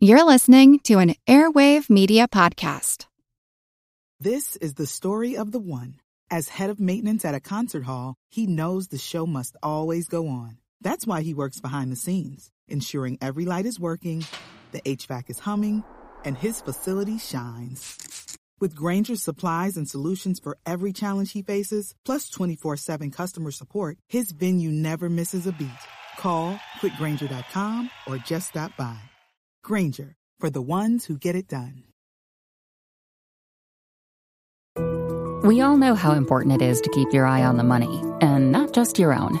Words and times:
You're 0.00 0.22
listening 0.22 0.78
to 0.84 1.00
an 1.00 1.16
Airwave 1.26 1.90
Media 1.90 2.28
Podcast. 2.28 3.06
This 4.20 4.54
is 4.54 4.74
the 4.74 4.86
story 4.86 5.36
of 5.36 5.50
the 5.50 5.58
one. 5.58 5.96
As 6.30 6.50
head 6.50 6.70
of 6.70 6.78
maintenance 6.78 7.24
at 7.24 7.34
a 7.34 7.40
concert 7.40 7.82
hall, 7.82 8.14
he 8.30 8.46
knows 8.46 8.86
the 8.86 8.98
show 8.98 9.26
must 9.26 9.56
always 9.60 10.06
go 10.06 10.28
on. 10.28 10.58
That's 10.80 11.04
why 11.04 11.22
he 11.22 11.34
works 11.34 11.60
behind 11.60 11.90
the 11.90 11.96
scenes, 11.96 12.48
ensuring 12.68 13.18
every 13.20 13.44
light 13.44 13.66
is 13.66 13.80
working, 13.80 14.24
the 14.70 14.80
HVAC 14.82 15.30
is 15.30 15.40
humming, 15.40 15.82
and 16.24 16.38
his 16.38 16.60
facility 16.60 17.18
shines. 17.18 18.36
With 18.60 18.76
Grainger's 18.76 19.24
supplies 19.24 19.76
and 19.76 19.88
solutions 19.90 20.38
for 20.38 20.58
every 20.64 20.92
challenge 20.92 21.32
he 21.32 21.42
faces, 21.42 21.96
plus 22.04 22.30
24 22.30 22.76
7 22.76 23.10
customer 23.10 23.50
support, 23.50 23.98
his 24.08 24.30
venue 24.30 24.70
never 24.70 25.10
misses 25.10 25.48
a 25.48 25.52
beat. 25.52 25.82
Call 26.18 26.56
quickgranger.com 26.80 27.90
or 28.06 28.18
just 28.18 28.50
stop 28.50 28.76
by. 28.76 29.00
Grainger, 29.62 30.16
for 30.40 30.50
the 30.50 30.62
ones 30.62 31.04
who 31.06 31.18
get 31.18 31.34
it 31.34 31.48
done. 31.48 31.84
We 35.42 35.60
all 35.60 35.76
know 35.76 35.94
how 35.94 36.12
important 36.12 36.60
it 36.60 36.64
is 36.64 36.80
to 36.80 36.90
keep 36.90 37.12
your 37.12 37.24
eye 37.24 37.42
on 37.42 37.56
the 37.56 37.64
money, 37.64 38.02
and 38.20 38.52
not 38.52 38.72
just 38.72 38.98
your 38.98 39.14
own. 39.14 39.40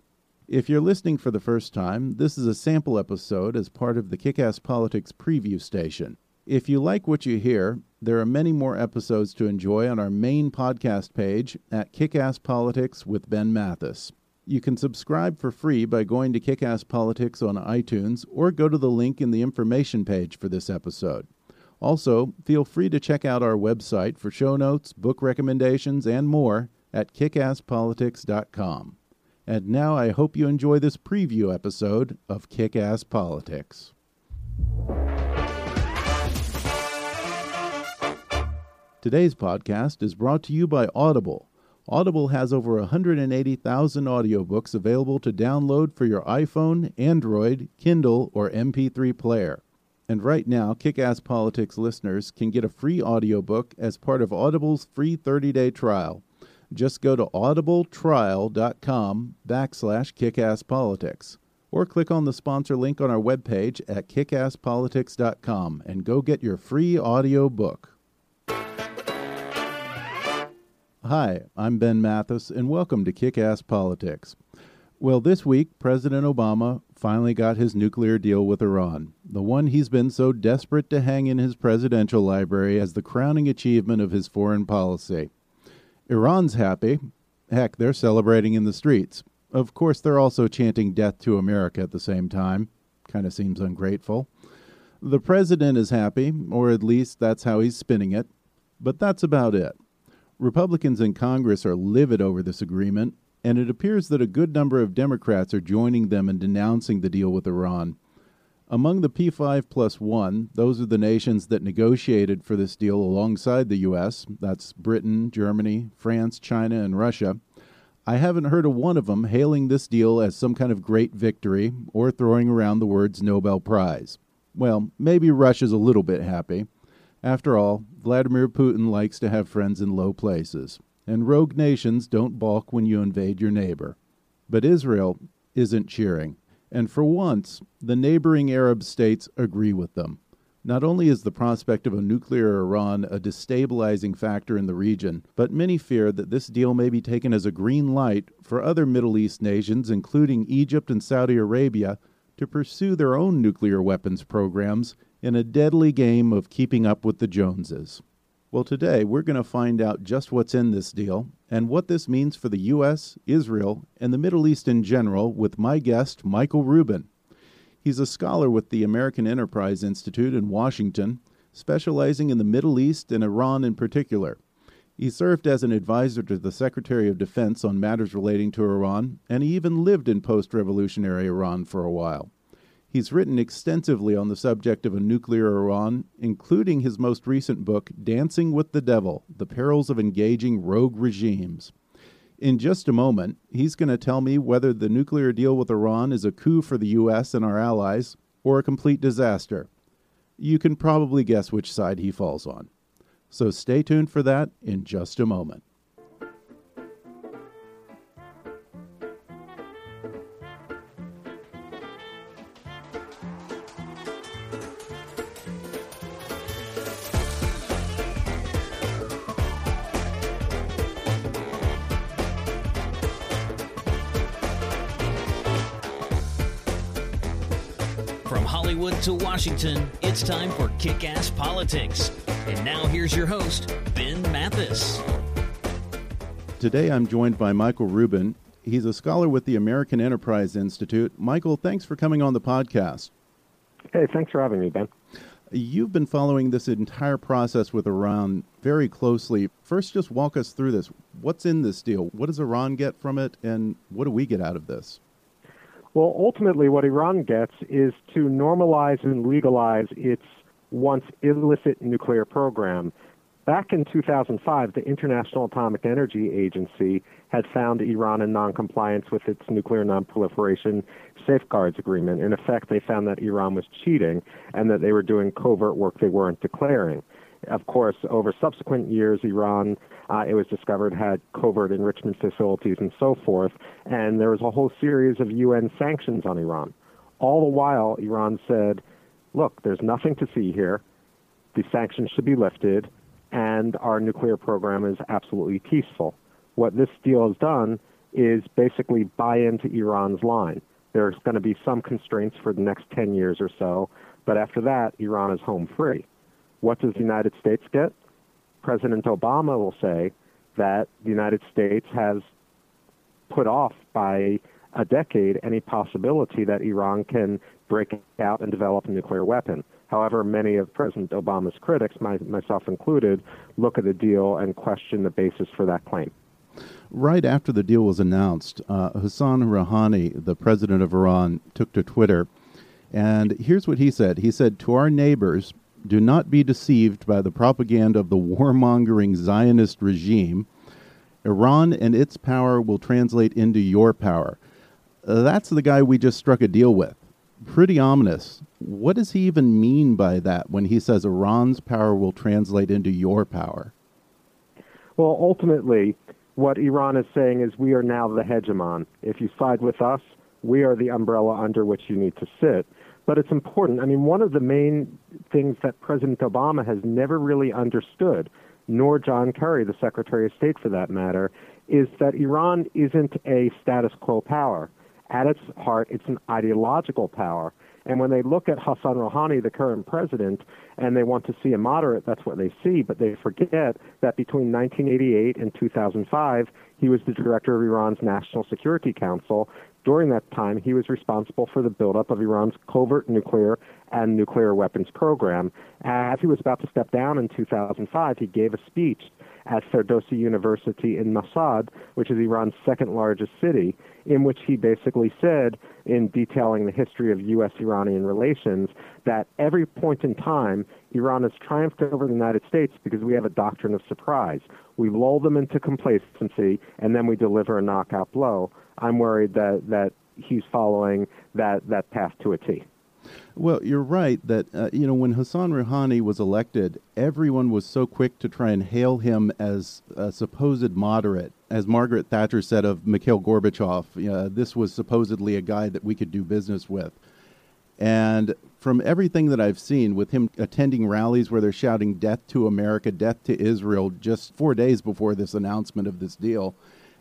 If 0.51 0.67
you're 0.67 0.81
listening 0.81 1.17
for 1.17 1.31
the 1.31 1.39
first 1.39 1.73
time, 1.73 2.17
this 2.17 2.37
is 2.37 2.45
a 2.45 2.53
sample 2.53 2.99
episode 2.99 3.55
as 3.55 3.69
part 3.69 3.97
of 3.97 4.09
the 4.09 4.17
Kick 4.17 4.37
Ass 4.37 4.59
Politics 4.59 5.13
preview 5.13 5.61
station. 5.61 6.17
If 6.45 6.67
you 6.67 6.83
like 6.83 7.07
what 7.07 7.25
you 7.25 7.37
hear, 7.37 7.79
there 8.01 8.19
are 8.19 8.25
many 8.25 8.51
more 8.51 8.77
episodes 8.77 9.33
to 9.35 9.45
enjoy 9.45 9.87
on 9.87 9.97
our 9.97 10.09
main 10.09 10.51
podcast 10.51 11.13
page 11.13 11.57
at 11.71 11.93
Kick 11.93 12.15
Ass 12.15 12.37
Politics 12.37 13.05
with 13.05 13.29
Ben 13.29 13.53
Mathis. 13.53 14.11
You 14.45 14.59
can 14.59 14.75
subscribe 14.75 15.39
for 15.39 15.51
free 15.51 15.85
by 15.85 16.03
going 16.03 16.33
to 16.33 16.39
Kick 16.41 16.61
Ass 16.61 16.83
Politics 16.83 17.41
on 17.41 17.55
iTunes 17.55 18.25
or 18.29 18.51
go 18.51 18.67
to 18.67 18.77
the 18.77 18.91
link 18.91 19.21
in 19.21 19.31
the 19.31 19.43
information 19.43 20.03
page 20.03 20.37
for 20.37 20.49
this 20.49 20.69
episode. 20.69 21.27
Also, 21.79 22.33
feel 22.43 22.65
free 22.65 22.89
to 22.89 22.99
check 22.99 23.23
out 23.23 23.41
our 23.41 23.55
website 23.55 24.17
for 24.17 24.29
show 24.29 24.57
notes, 24.57 24.91
book 24.91 25.21
recommendations, 25.21 26.05
and 26.05 26.27
more 26.27 26.69
at 26.91 27.13
kickasspolitics.com. 27.13 28.97
And 29.51 29.67
now 29.67 29.97
I 29.97 30.11
hope 30.11 30.37
you 30.37 30.47
enjoy 30.47 30.79
this 30.79 30.95
preview 30.95 31.53
episode 31.53 32.17
of 32.29 32.47
Kick 32.47 32.73
Ass 32.73 33.03
Politics. 33.03 33.91
Today's 39.01 39.35
podcast 39.35 40.01
is 40.01 40.15
brought 40.15 40.41
to 40.43 40.53
you 40.53 40.67
by 40.67 40.87
Audible. 40.95 41.49
Audible 41.85 42.29
has 42.29 42.53
over 42.53 42.75
180,000 42.77 44.05
audiobooks 44.05 44.73
available 44.73 45.19
to 45.19 45.33
download 45.33 45.97
for 45.97 46.05
your 46.05 46.21
iPhone, 46.21 46.93
Android, 46.97 47.67
Kindle, 47.77 48.31
or 48.33 48.49
MP3 48.51 49.17
player. 49.17 49.63
And 50.07 50.23
right 50.23 50.47
now, 50.47 50.73
Kick 50.73 50.97
Ass 50.97 51.19
Politics 51.19 51.77
listeners 51.77 52.31
can 52.31 52.51
get 52.51 52.63
a 52.63 52.69
free 52.69 53.01
audiobook 53.01 53.75
as 53.77 53.97
part 53.97 54.21
of 54.21 54.31
Audible's 54.31 54.87
free 54.93 55.17
30-day 55.17 55.71
trial. 55.71 56.23
Just 56.73 57.01
go 57.01 57.17
to 57.17 57.25
audibletrial.com 57.27 59.35
backslash 59.45 60.13
kickasspolitics 60.13 61.37
or 61.69 61.85
click 61.85 62.09
on 62.09 62.25
the 62.25 62.33
sponsor 62.33 62.77
link 62.77 63.01
on 63.01 63.11
our 63.11 63.19
webpage 63.19 63.81
at 63.89 64.07
kickasspolitics.com 64.07 65.83
and 65.85 66.05
go 66.05 66.21
get 66.21 66.41
your 66.41 66.55
free 66.57 66.97
audio 66.97 67.49
book. 67.49 67.97
Hi, 71.03 71.41
I'm 71.57 71.77
Ben 71.77 72.01
Mathis, 72.01 72.49
and 72.49 72.69
welcome 72.69 73.03
to 73.05 73.11
Kick 73.11 73.37
Ass 73.37 73.61
Politics. 73.61 74.35
Well, 74.99 75.19
this 75.19 75.45
week, 75.45 75.79
President 75.79 76.25
Obama 76.25 76.81
finally 76.95 77.33
got 77.33 77.57
his 77.57 77.75
nuclear 77.75 78.19
deal 78.19 78.45
with 78.45 78.61
Iran, 78.61 79.13
the 79.25 79.41
one 79.41 79.67
he's 79.67 79.89
been 79.89 80.11
so 80.11 80.31
desperate 80.31 80.89
to 80.91 81.01
hang 81.01 81.27
in 81.27 81.39
his 81.39 81.55
presidential 81.55 82.21
library 82.21 82.79
as 82.79 82.93
the 82.93 83.01
crowning 83.01 83.49
achievement 83.49 84.01
of 84.01 84.11
his 84.11 84.27
foreign 84.27 84.65
policy. 84.65 85.31
Iran's 86.11 86.55
happy. 86.55 86.99
Heck, 87.49 87.77
they're 87.77 87.93
celebrating 87.93 88.53
in 88.53 88.65
the 88.65 88.73
streets. 88.73 89.23
Of 89.53 89.73
course, 89.73 90.01
they're 90.01 90.19
also 90.19 90.49
chanting 90.49 90.93
death 90.93 91.19
to 91.19 91.37
America 91.37 91.79
at 91.79 91.91
the 91.91 92.01
same 92.01 92.27
time. 92.27 92.67
Kind 93.07 93.25
of 93.25 93.33
seems 93.33 93.61
ungrateful. 93.61 94.27
The 95.01 95.21
president 95.21 95.77
is 95.77 95.89
happy, 95.89 96.33
or 96.51 96.69
at 96.69 96.83
least 96.83 97.21
that's 97.21 97.43
how 97.43 97.61
he's 97.61 97.77
spinning 97.77 98.11
it. 98.11 98.27
But 98.77 98.99
that's 98.99 99.23
about 99.23 99.55
it. 99.55 99.71
Republicans 100.37 100.99
in 100.99 101.13
Congress 101.13 101.65
are 101.65 101.77
livid 101.77 102.21
over 102.21 102.43
this 102.43 102.61
agreement, 102.61 103.13
and 103.41 103.57
it 103.57 103.69
appears 103.69 104.09
that 104.09 104.21
a 104.21 104.27
good 104.27 104.53
number 104.53 104.81
of 104.81 104.93
Democrats 104.93 105.53
are 105.53 105.61
joining 105.61 106.09
them 106.09 106.27
in 106.27 106.39
denouncing 106.39 106.99
the 106.99 107.09
deal 107.09 107.29
with 107.29 107.47
Iran. 107.47 107.95
Among 108.73 109.01
the 109.01 109.09
P5 109.09 109.69
plus 109.69 109.99
1, 109.99 110.51
those 110.53 110.79
are 110.79 110.85
the 110.85 110.97
nations 110.97 111.47
that 111.47 111.61
negotiated 111.61 112.41
for 112.41 112.55
this 112.55 112.77
deal 112.77 112.95
alongside 112.95 113.67
the 113.67 113.79
U.S. 113.79 114.25
That's 114.39 114.71
Britain, 114.71 115.29
Germany, 115.29 115.89
France, 115.97 116.39
China, 116.39 116.81
and 116.81 116.97
Russia. 116.97 117.35
I 118.07 118.15
haven't 118.15 118.45
heard 118.45 118.65
of 118.65 118.73
one 118.73 118.95
of 118.95 119.07
them 119.07 119.25
hailing 119.25 119.67
this 119.67 119.89
deal 119.89 120.21
as 120.21 120.37
some 120.37 120.55
kind 120.55 120.71
of 120.71 120.81
great 120.81 121.13
victory 121.13 121.73
or 121.91 122.11
throwing 122.11 122.47
around 122.47 122.79
the 122.79 122.85
words 122.85 123.21
Nobel 123.21 123.59
Prize. 123.59 124.17
Well, 124.55 124.89
maybe 124.97 125.31
Russia's 125.31 125.73
a 125.73 125.77
little 125.77 126.01
bit 126.01 126.21
happy. 126.21 126.65
After 127.21 127.57
all, 127.57 127.83
Vladimir 128.01 128.47
Putin 128.47 128.89
likes 128.89 129.19
to 129.19 129.29
have 129.29 129.49
friends 129.49 129.81
in 129.81 129.97
low 129.97 130.13
places, 130.13 130.79
and 131.05 131.27
rogue 131.27 131.57
nations 131.57 132.07
don't 132.07 132.39
balk 132.39 132.71
when 132.71 132.85
you 132.85 133.01
invade 133.01 133.41
your 133.41 133.51
neighbor. 133.51 133.97
But 134.49 134.63
Israel 134.63 135.19
isn't 135.55 135.89
cheering, 135.89 136.37
and 136.71 136.89
for 136.89 137.03
once, 137.03 137.61
the 137.81 137.95
neighboring 137.95 138.51
Arab 138.51 138.83
states 138.83 139.27
agree 139.37 139.73
with 139.73 139.93
them. 139.93 140.19
Not 140.63 140.83
only 140.83 141.07
is 141.07 141.23
the 141.23 141.31
prospect 141.31 141.87
of 141.87 141.93
a 141.93 142.01
nuclear 142.01 142.59
Iran 142.59 143.03
a 143.05 143.19
destabilizing 143.19 144.15
factor 144.15 144.57
in 144.57 144.67
the 144.67 144.75
region, 144.75 145.25
but 145.35 145.51
many 145.51 145.79
fear 145.79 146.11
that 146.11 146.29
this 146.29 146.47
deal 146.47 146.75
may 146.75 146.89
be 146.89 147.01
taken 147.01 147.33
as 147.33 147.47
a 147.47 147.51
green 147.51 147.95
light 147.95 148.29
for 148.43 148.61
other 148.61 148.85
Middle 148.85 149.17
East 149.17 149.41
nations, 149.41 149.89
including 149.89 150.45
Egypt 150.45 150.91
and 150.91 151.03
Saudi 151.03 151.35
Arabia, 151.35 151.97
to 152.37 152.45
pursue 152.45 152.95
their 152.95 153.15
own 153.15 153.41
nuclear 153.41 153.81
weapons 153.81 154.23
programs 154.23 154.95
in 155.21 155.35
a 155.35 155.43
deadly 155.43 155.91
game 155.91 156.31
of 156.31 156.49
keeping 156.49 156.85
up 156.85 157.05
with 157.05 157.17
the 157.17 157.27
Joneses. 157.27 158.03
Well, 158.51 158.63
today 158.63 159.03
we're 159.03 159.21
going 159.23 159.37
to 159.37 159.43
find 159.43 159.81
out 159.81 160.03
just 160.03 160.31
what's 160.31 160.53
in 160.53 160.71
this 160.71 160.91
deal 160.91 161.27
and 161.51 161.67
what 161.67 161.89
this 161.89 162.07
means 162.07 162.37
for 162.37 162.47
the 162.47 162.59
U.S., 162.59 163.17
Israel, 163.27 163.85
and 163.99 164.13
the 164.13 164.17
Middle 164.17 164.47
East 164.47 164.69
in 164.69 164.83
general 164.83 165.33
with 165.33 165.59
my 165.59 165.79
guest, 165.79 166.23
Michael 166.23 166.63
Rubin. 166.63 167.09
He's 167.81 167.99
a 167.99 168.05
scholar 168.05 168.49
with 168.49 168.69
the 168.69 168.83
American 168.83 169.27
Enterprise 169.27 169.83
Institute 169.83 170.33
in 170.33 170.47
Washington, 170.47 171.19
specializing 171.51 172.29
in 172.29 172.37
the 172.37 172.45
Middle 172.45 172.79
East 172.79 173.11
and 173.11 173.21
Iran 173.21 173.65
in 173.65 173.75
particular. 173.75 174.37
He 174.95 175.09
served 175.09 175.45
as 175.45 175.61
an 175.61 175.73
advisor 175.73 176.23
to 176.23 176.37
the 176.37 176.51
Secretary 176.51 177.09
of 177.09 177.17
Defense 177.17 177.65
on 177.65 177.79
matters 177.79 178.15
relating 178.15 178.51
to 178.51 178.63
Iran, 178.63 179.19
and 179.27 179.43
he 179.43 179.55
even 179.55 179.83
lived 179.83 180.07
in 180.07 180.21
post 180.21 180.53
revolutionary 180.53 181.27
Iran 181.27 181.65
for 181.65 181.83
a 181.83 181.91
while. 181.91 182.31
He's 182.91 183.13
written 183.13 183.39
extensively 183.39 184.17
on 184.17 184.27
the 184.27 184.35
subject 184.35 184.85
of 184.85 184.93
a 184.93 184.99
nuclear 184.99 185.47
Iran, 185.47 186.03
including 186.19 186.81
his 186.81 186.99
most 186.99 187.25
recent 187.25 187.63
book, 187.63 187.89
Dancing 188.03 188.51
with 188.51 188.73
the 188.73 188.81
Devil 188.81 189.23
The 189.33 189.45
Perils 189.45 189.89
of 189.89 189.97
Engaging 189.97 190.61
Rogue 190.61 190.97
Regimes. 190.97 191.71
In 192.37 192.59
just 192.59 192.89
a 192.89 192.93
moment, 192.93 193.37
he's 193.49 193.75
going 193.75 193.87
to 193.87 193.97
tell 193.97 194.19
me 194.19 194.37
whether 194.37 194.73
the 194.73 194.89
nuclear 194.89 195.31
deal 195.31 195.55
with 195.55 195.69
Iran 195.69 196.11
is 196.11 196.25
a 196.25 196.33
coup 196.33 196.61
for 196.61 196.77
the 196.77 196.87
U.S. 196.87 197.33
and 197.33 197.45
our 197.45 197.57
allies 197.57 198.17
or 198.43 198.59
a 198.59 198.63
complete 198.63 198.99
disaster. 198.99 199.69
You 200.37 200.59
can 200.59 200.75
probably 200.75 201.23
guess 201.23 201.49
which 201.49 201.71
side 201.71 201.99
he 201.99 202.11
falls 202.11 202.45
on. 202.45 202.69
So 203.29 203.51
stay 203.51 203.83
tuned 203.83 204.09
for 204.09 204.21
that 204.23 204.49
in 204.61 204.83
just 204.83 205.17
a 205.21 205.25
moment. 205.25 205.63
Hollywood 228.71 229.03
to 229.03 229.13
Washington, 229.13 229.91
it's 230.01 230.23
time 230.23 230.49
for 230.51 230.69
Kick 230.79 231.03
Ass 231.03 231.29
Politics. 231.29 232.09
And 232.47 232.63
now 232.63 232.87
here's 232.87 233.13
your 233.13 233.25
host, 233.25 233.75
Ben 233.93 234.21
Mathis. 234.31 235.01
Today 236.57 236.89
I'm 236.89 237.05
joined 237.05 237.37
by 237.37 237.51
Michael 237.51 237.87
Rubin. 237.87 238.33
He's 238.63 238.85
a 238.85 238.93
scholar 238.93 239.27
with 239.27 239.43
the 239.43 239.57
American 239.57 239.99
Enterprise 239.99 240.55
Institute. 240.55 241.11
Michael, 241.17 241.57
thanks 241.57 241.83
for 241.83 241.97
coming 241.97 242.21
on 242.21 242.31
the 242.31 242.39
podcast. 242.39 243.09
Hey, 243.91 244.07
thanks 244.13 244.31
for 244.31 244.41
having 244.41 244.61
me, 244.61 244.69
Ben. 244.69 244.87
You've 245.51 245.91
been 245.91 246.05
following 246.05 246.51
this 246.51 246.69
entire 246.69 247.17
process 247.17 247.73
with 247.73 247.85
Iran 247.85 248.45
very 248.61 248.87
closely. 248.87 249.49
First, 249.61 249.93
just 249.93 250.11
walk 250.11 250.37
us 250.37 250.53
through 250.53 250.71
this. 250.71 250.89
What's 251.19 251.45
in 251.45 251.61
this 251.61 251.81
deal? 251.81 252.05
What 252.13 252.27
does 252.27 252.39
Iran 252.39 252.77
get 252.77 252.97
from 253.01 253.17
it, 253.17 253.35
and 253.43 253.75
what 253.89 254.05
do 254.05 254.11
we 254.11 254.25
get 254.25 254.39
out 254.39 254.55
of 254.55 254.67
this? 254.67 255.01
Well, 255.93 256.15
ultimately, 256.17 256.69
what 256.69 256.85
Iran 256.85 257.23
gets 257.23 257.53
is 257.69 257.93
to 258.13 258.29
normalize 258.29 259.03
and 259.03 259.27
legalize 259.27 259.87
its 259.91 260.23
once 260.71 261.03
illicit 261.21 261.81
nuclear 261.81 262.23
program. 262.23 262.93
Back 263.45 263.73
in 263.73 263.85
2005, 263.91 264.73
the 264.73 264.81
International 264.81 265.45
Atomic 265.45 265.83
Energy 265.83 266.31
Agency 266.31 267.03
had 267.29 267.45
found 267.53 267.81
Iran 267.81 268.21
in 268.21 268.31
noncompliance 268.31 269.05
with 269.11 269.23
its 269.27 269.41
nuclear 269.49 269.83
nonproliferation 269.83 270.83
safeguards 271.27 271.77
agreement. 271.79 272.21
In 272.21 272.33
effect, 272.33 272.69
they 272.69 272.79
found 272.79 273.07
that 273.07 273.19
Iran 273.19 273.55
was 273.55 273.65
cheating 273.83 274.21
and 274.53 274.69
that 274.69 274.81
they 274.81 274.91
were 274.93 275.01
doing 275.03 275.31
covert 275.31 275.75
work 275.75 275.99
they 275.99 276.07
weren't 276.07 276.39
declaring. 276.39 277.01
Of 277.47 277.65
course, 277.65 277.95
over 278.09 278.33
subsequent 278.39 278.91
years, 278.91 279.19
Iran, 279.23 279.77
uh, 280.09 280.25
it 280.27 280.35
was 280.35 280.45
discovered, 280.47 280.93
had 280.93 281.21
covert 281.33 281.71
enrichment 281.71 282.17
facilities 282.19 282.77
and 282.79 282.91
so 282.99 283.15
forth, 283.25 283.51
and 283.85 284.19
there 284.19 284.29
was 284.29 284.41
a 284.41 284.51
whole 284.51 284.71
series 284.79 285.19
of 285.19 285.31
UN 285.31 285.71
sanctions 285.79 286.23
on 286.25 286.37
Iran. 286.37 286.73
All 287.19 287.41
the 287.41 287.49
while, 287.49 287.95
Iran 287.95 288.39
said, 288.47 288.81
look, 289.33 289.61
there's 289.63 289.81
nothing 289.81 290.15
to 290.17 290.27
see 290.35 290.51
here. 290.51 290.81
The 291.55 291.63
sanctions 291.71 292.11
should 292.15 292.25
be 292.25 292.35
lifted 292.35 292.87
and 293.31 293.77
our 293.77 293.99
nuclear 293.99 294.37
program 294.37 294.85
is 294.85 294.97
absolutely 295.09 295.59
peaceful. 295.59 296.13
What 296.55 296.75
this 296.75 296.89
deal 297.03 297.27
has 297.27 297.37
done 297.37 297.79
is 298.13 298.43
basically 298.55 299.05
buy 299.17 299.37
into 299.37 299.67
Iran's 299.67 300.21
line. 300.23 300.61
There's 300.93 301.15
going 301.23 301.35
to 301.35 301.41
be 301.41 301.55
some 301.63 301.81
constraints 301.81 302.35
for 302.43 302.51
the 302.51 302.61
next 302.61 302.83
10 302.93 303.13
years 303.13 303.37
or 303.39 303.49
so, 303.57 303.89
but 304.25 304.37
after 304.37 304.59
that, 304.61 304.93
Iran 304.99 305.31
is 305.31 305.39
home 305.41 305.69
free. 305.77 306.05
What 306.61 306.79
does 306.79 306.93
the 306.93 306.99
United 306.99 307.33
States 307.39 307.63
get? 307.71 307.91
President 308.61 309.05
Obama 309.05 309.57
will 309.57 309.75
say 309.81 310.11
that 310.57 310.87
the 311.03 311.09
United 311.09 311.41
States 311.51 311.85
has 311.93 312.21
put 313.29 313.47
off 313.47 313.73
by 313.93 314.39
a 314.73 314.85
decade 314.85 315.39
any 315.43 315.59
possibility 315.59 316.43
that 316.45 316.61
Iran 316.61 317.03
can 317.03 317.39
break 317.67 317.99
out 318.19 318.41
and 318.41 318.51
develop 318.51 318.85
a 318.85 318.91
nuclear 318.91 319.25
weapon. 319.25 319.63
However, 319.87 320.23
many 320.23 320.55
of 320.55 320.73
President 320.73 321.11
Obama's 321.11 321.55
critics, 321.59 321.95
my, 321.99 322.17
myself 322.19 322.67
included, 322.67 323.21
look 323.57 323.77
at 323.77 323.83
the 323.83 323.93
deal 323.93 324.37
and 324.37 324.55
question 324.55 325.03
the 325.03 325.09
basis 325.09 325.47
for 325.55 325.65
that 325.65 325.83
claim. 325.85 326.11
Right 326.89 327.25
after 327.25 327.51
the 327.51 327.63
deal 327.63 327.83
was 327.83 327.99
announced, 327.99 328.61
uh, 328.69 328.91
Hassan 328.91 329.43
Rouhani, 329.43 330.13
the 330.13 330.35
president 330.35 330.81
of 330.83 330.93
Iran, 330.93 331.41
took 331.53 331.73
to 331.73 331.83
Twitter. 331.83 332.27
And 332.93 333.33
here's 333.39 333.67
what 333.67 333.77
he 333.77 333.89
said 333.91 334.19
He 334.19 334.31
said, 334.31 334.59
To 334.59 334.73
our 334.73 334.89
neighbors, 334.89 335.53
do 335.85 335.99
not 335.99 336.29
be 336.29 336.43
deceived 336.43 337.05
by 337.05 337.21
the 337.21 337.31
propaganda 337.31 337.99
of 337.99 338.09
the 338.09 338.17
warmongering 338.17 339.15
Zionist 339.15 339.81
regime. 339.81 340.47
Iran 341.25 341.73
and 341.73 341.93
its 341.93 342.17
power 342.17 342.61
will 342.61 342.79
translate 342.79 343.33
into 343.33 343.59
your 343.59 343.93
power. 343.93 344.37
Uh, 345.05 345.21
that's 345.21 345.49
the 345.49 345.61
guy 345.61 345.81
we 345.81 345.97
just 345.97 346.17
struck 346.17 346.41
a 346.41 346.47
deal 346.47 346.73
with 346.73 346.95
pretty 347.45 347.79
ominous. 347.79 348.41
What 348.59 348.95
does 348.95 349.11
he 349.11 349.21
even 349.21 349.59
mean 349.59 349.95
by 349.95 350.19
that 350.19 350.49
when 350.49 350.65
he 350.65 350.79
says 350.79 351.05
Iran's 351.05 351.59
power 351.59 351.95
will 351.95 352.11
translate 352.11 352.71
into 352.71 352.89
your 352.89 353.25
power? 353.25 353.73
Well, 354.97 355.17
ultimately, 355.19 355.95
what 356.35 356.57
Iran 356.57 356.97
is 356.97 357.05
saying 357.13 357.41
is 357.41 357.57
we 357.57 357.73
are 357.73 357.83
now 357.83 358.07
the 358.07 358.21
hegemon. 358.21 358.85
If 359.01 359.19
you 359.19 359.29
side 359.39 359.61
with 359.61 359.81
us, 359.81 360.01
we 360.43 360.63
are 360.63 360.75
the 360.75 360.89
umbrella 360.89 361.35
under 361.35 361.65
which 361.65 361.81
you 361.87 361.95
need 361.95 362.15
to 362.17 362.27
sit. 362.39 362.65
But 363.11 363.17
it's 363.17 363.31
important. 363.31 363.81
I 363.81 363.85
mean, 363.85 364.03
one 364.03 364.21
of 364.21 364.31
the 364.31 364.39
main 364.39 364.97
things 365.33 365.57
that 365.63 365.77
President 365.81 366.19
Obama 366.19 366.65
has 366.65 366.77
never 366.85 367.19
really 367.19 367.51
understood, 367.51 368.29
nor 368.69 368.99
John 368.99 369.33
Kerry, 369.33 369.65
the 369.65 369.75
Secretary 369.81 370.27
of 370.27 370.31
State 370.37 370.57
for 370.63 370.69
that 370.69 370.89
matter, 370.89 371.29
is 371.67 371.89
that 371.99 372.15
Iran 372.15 372.67
isn't 372.73 373.11
a 373.25 373.51
status 373.61 373.91
quo 373.99 374.21
power 374.21 374.71
at 375.09 375.27
its 375.27 375.41
heart, 375.57 375.89
it's 375.91 376.05
an 376.07 376.19
ideological 376.29 377.09
power. 377.09 377.53
And 377.85 377.99
when 377.99 378.11
they 378.11 378.21
look 378.21 378.47
at 378.47 378.59
Hassan 378.59 378.95
Rouhani, 378.95 379.43
the 379.43 379.49
current 379.49 379.85
president, 379.85 380.41
and 380.77 380.95
they 380.95 381.03
want 381.03 381.25
to 381.25 381.35
see 381.43 381.51
a 381.51 381.57
moderate, 381.57 382.05
that's 382.05 382.25
what 382.25 382.37
they 382.37 382.53
see. 382.63 382.81
But 382.81 382.99
they 382.99 383.15
forget 383.21 383.75
that 384.01 384.15
between 384.15 384.51
1988 384.51 385.35
and 385.35 385.53
2005, 385.59 386.47
he 386.77 386.87
was 386.87 387.01
the 387.05 387.13
director 387.13 387.55
of 387.55 387.61
Iran's 387.61 387.97
National 388.01 388.45
Security 388.49 388.93
Council. 388.93 389.49
During 389.83 390.09
that 390.09 390.29
time, 390.31 390.61
he 390.61 390.73
was 390.73 390.89
responsible 390.89 391.49
for 391.51 391.61
the 391.61 391.69
buildup 391.69 392.11
of 392.11 392.21
Iran's 392.21 392.53
covert 392.71 393.09
nuclear 393.09 393.57
and 393.91 394.15
nuclear 394.15 394.53
weapons 394.53 394.87
program. 394.93 395.51
As 395.83 396.19
he 396.19 396.27
was 396.27 396.39
about 396.39 396.61
to 396.61 396.67
step 396.69 396.91
down 396.91 397.17
in 397.17 397.29
2005, 397.29 398.17
he 398.19 398.27
gave 398.27 398.53
a 398.53 398.59
speech 398.67 399.01
at 399.47 399.63
Ferdowsi 399.71 400.11
University 400.11 400.97
in 400.97 401.13
Mashhad, 401.13 401.69
which 401.95 402.11
is 402.11 402.17
Iran's 402.17 402.53
second 402.63 402.95
largest 402.95 403.31
city, 403.41 403.75
in 404.05 404.23
which 404.23 404.37
he 404.45 404.55
basically 404.55 405.11
said, 405.19 405.57
in 405.85 406.09
detailing 406.09 406.67
the 406.67 406.71
history 406.71 407.11
of 407.11 407.19
U.S. 407.19 407.51
Iranian 407.59 408.05
relations, 408.05 408.69
that 409.05 409.27
every 409.39 409.65
point 409.65 410.03
in 410.03 410.13
time, 410.13 410.65
Iran 410.93 411.23
has 411.23 411.31
triumphed 411.39 411.81
over 411.81 412.07
the 412.07 412.13
United 412.13 412.41
States 412.47 412.73
because 412.83 413.01
we 413.01 413.13
have 413.13 413.25
a 413.25 413.29
doctrine 413.29 413.73
of 413.73 413.81
surprise. 413.87 414.41
We 414.77 414.89
lull 414.89 415.19
them 415.19 415.37
into 415.37 415.59
complacency, 415.59 416.59
and 416.79 416.95
then 416.95 417.07
we 417.07 417.15
deliver 417.15 417.57
a 417.57 417.61
knockout 417.61 418.11
blow. 418.11 418.51
I'm 418.77 418.99
worried 418.99 419.33
that, 419.35 419.63
that 419.67 419.93
he's 420.15 420.43
following 420.51 421.07
that, 421.35 421.67
that 421.69 421.89
path 421.91 422.13
to 422.23 422.33
a 422.33 422.37
T. 422.37 422.63
Well, 423.35 423.59
you're 423.63 423.81
right 423.81 424.19
that 424.27 424.53
uh, 424.53 424.69
you 424.71 424.85
know 424.85 424.93
when 424.93 425.13
Hassan 425.13 425.51
Rouhani 425.51 426.01
was 426.01 426.19
elected, 426.19 426.79
everyone 426.95 427.49
was 427.49 427.65
so 427.65 427.87
quick 427.87 428.19
to 428.19 428.29
try 428.29 428.51
and 428.51 428.61
hail 428.61 428.99
him 428.99 429.31
as 429.39 429.81
a 429.95 430.11
supposed 430.11 430.75
moderate, 430.75 431.33
as 431.49 431.65
Margaret 431.65 432.07
Thatcher 432.07 432.41
said 432.41 432.65
of 432.65 432.85
Mikhail 432.85 433.19
Gorbachev. 433.19 433.85
Uh, 434.07 434.29
this 434.31 434.55
was 434.55 434.73
supposedly 434.73 435.35
a 435.35 435.41
guy 435.41 435.69
that 435.69 435.83
we 435.83 435.95
could 435.95 436.11
do 436.11 436.23
business 436.23 436.69
with, 436.69 436.91
and 437.79 438.35
from 438.61 438.81
everything 438.85 439.25
that 439.25 439.41
I've 439.41 439.59
seen, 439.59 439.95
with 439.95 440.11
him 440.11 440.29
attending 440.37 440.87
rallies 440.87 441.29
where 441.29 441.41
they're 441.41 441.51
shouting 441.51 441.95
"Death 441.95 442.25
to 442.27 442.47
America, 442.47 442.91
Death 442.91 443.21
to 443.23 443.41
Israel," 443.41 443.89
just 443.89 444.35
four 444.37 444.55
days 444.55 444.81
before 444.81 445.15
this 445.15 445.33
announcement 445.33 445.87
of 445.87 445.99
this 445.99 446.15
deal, 446.15 446.55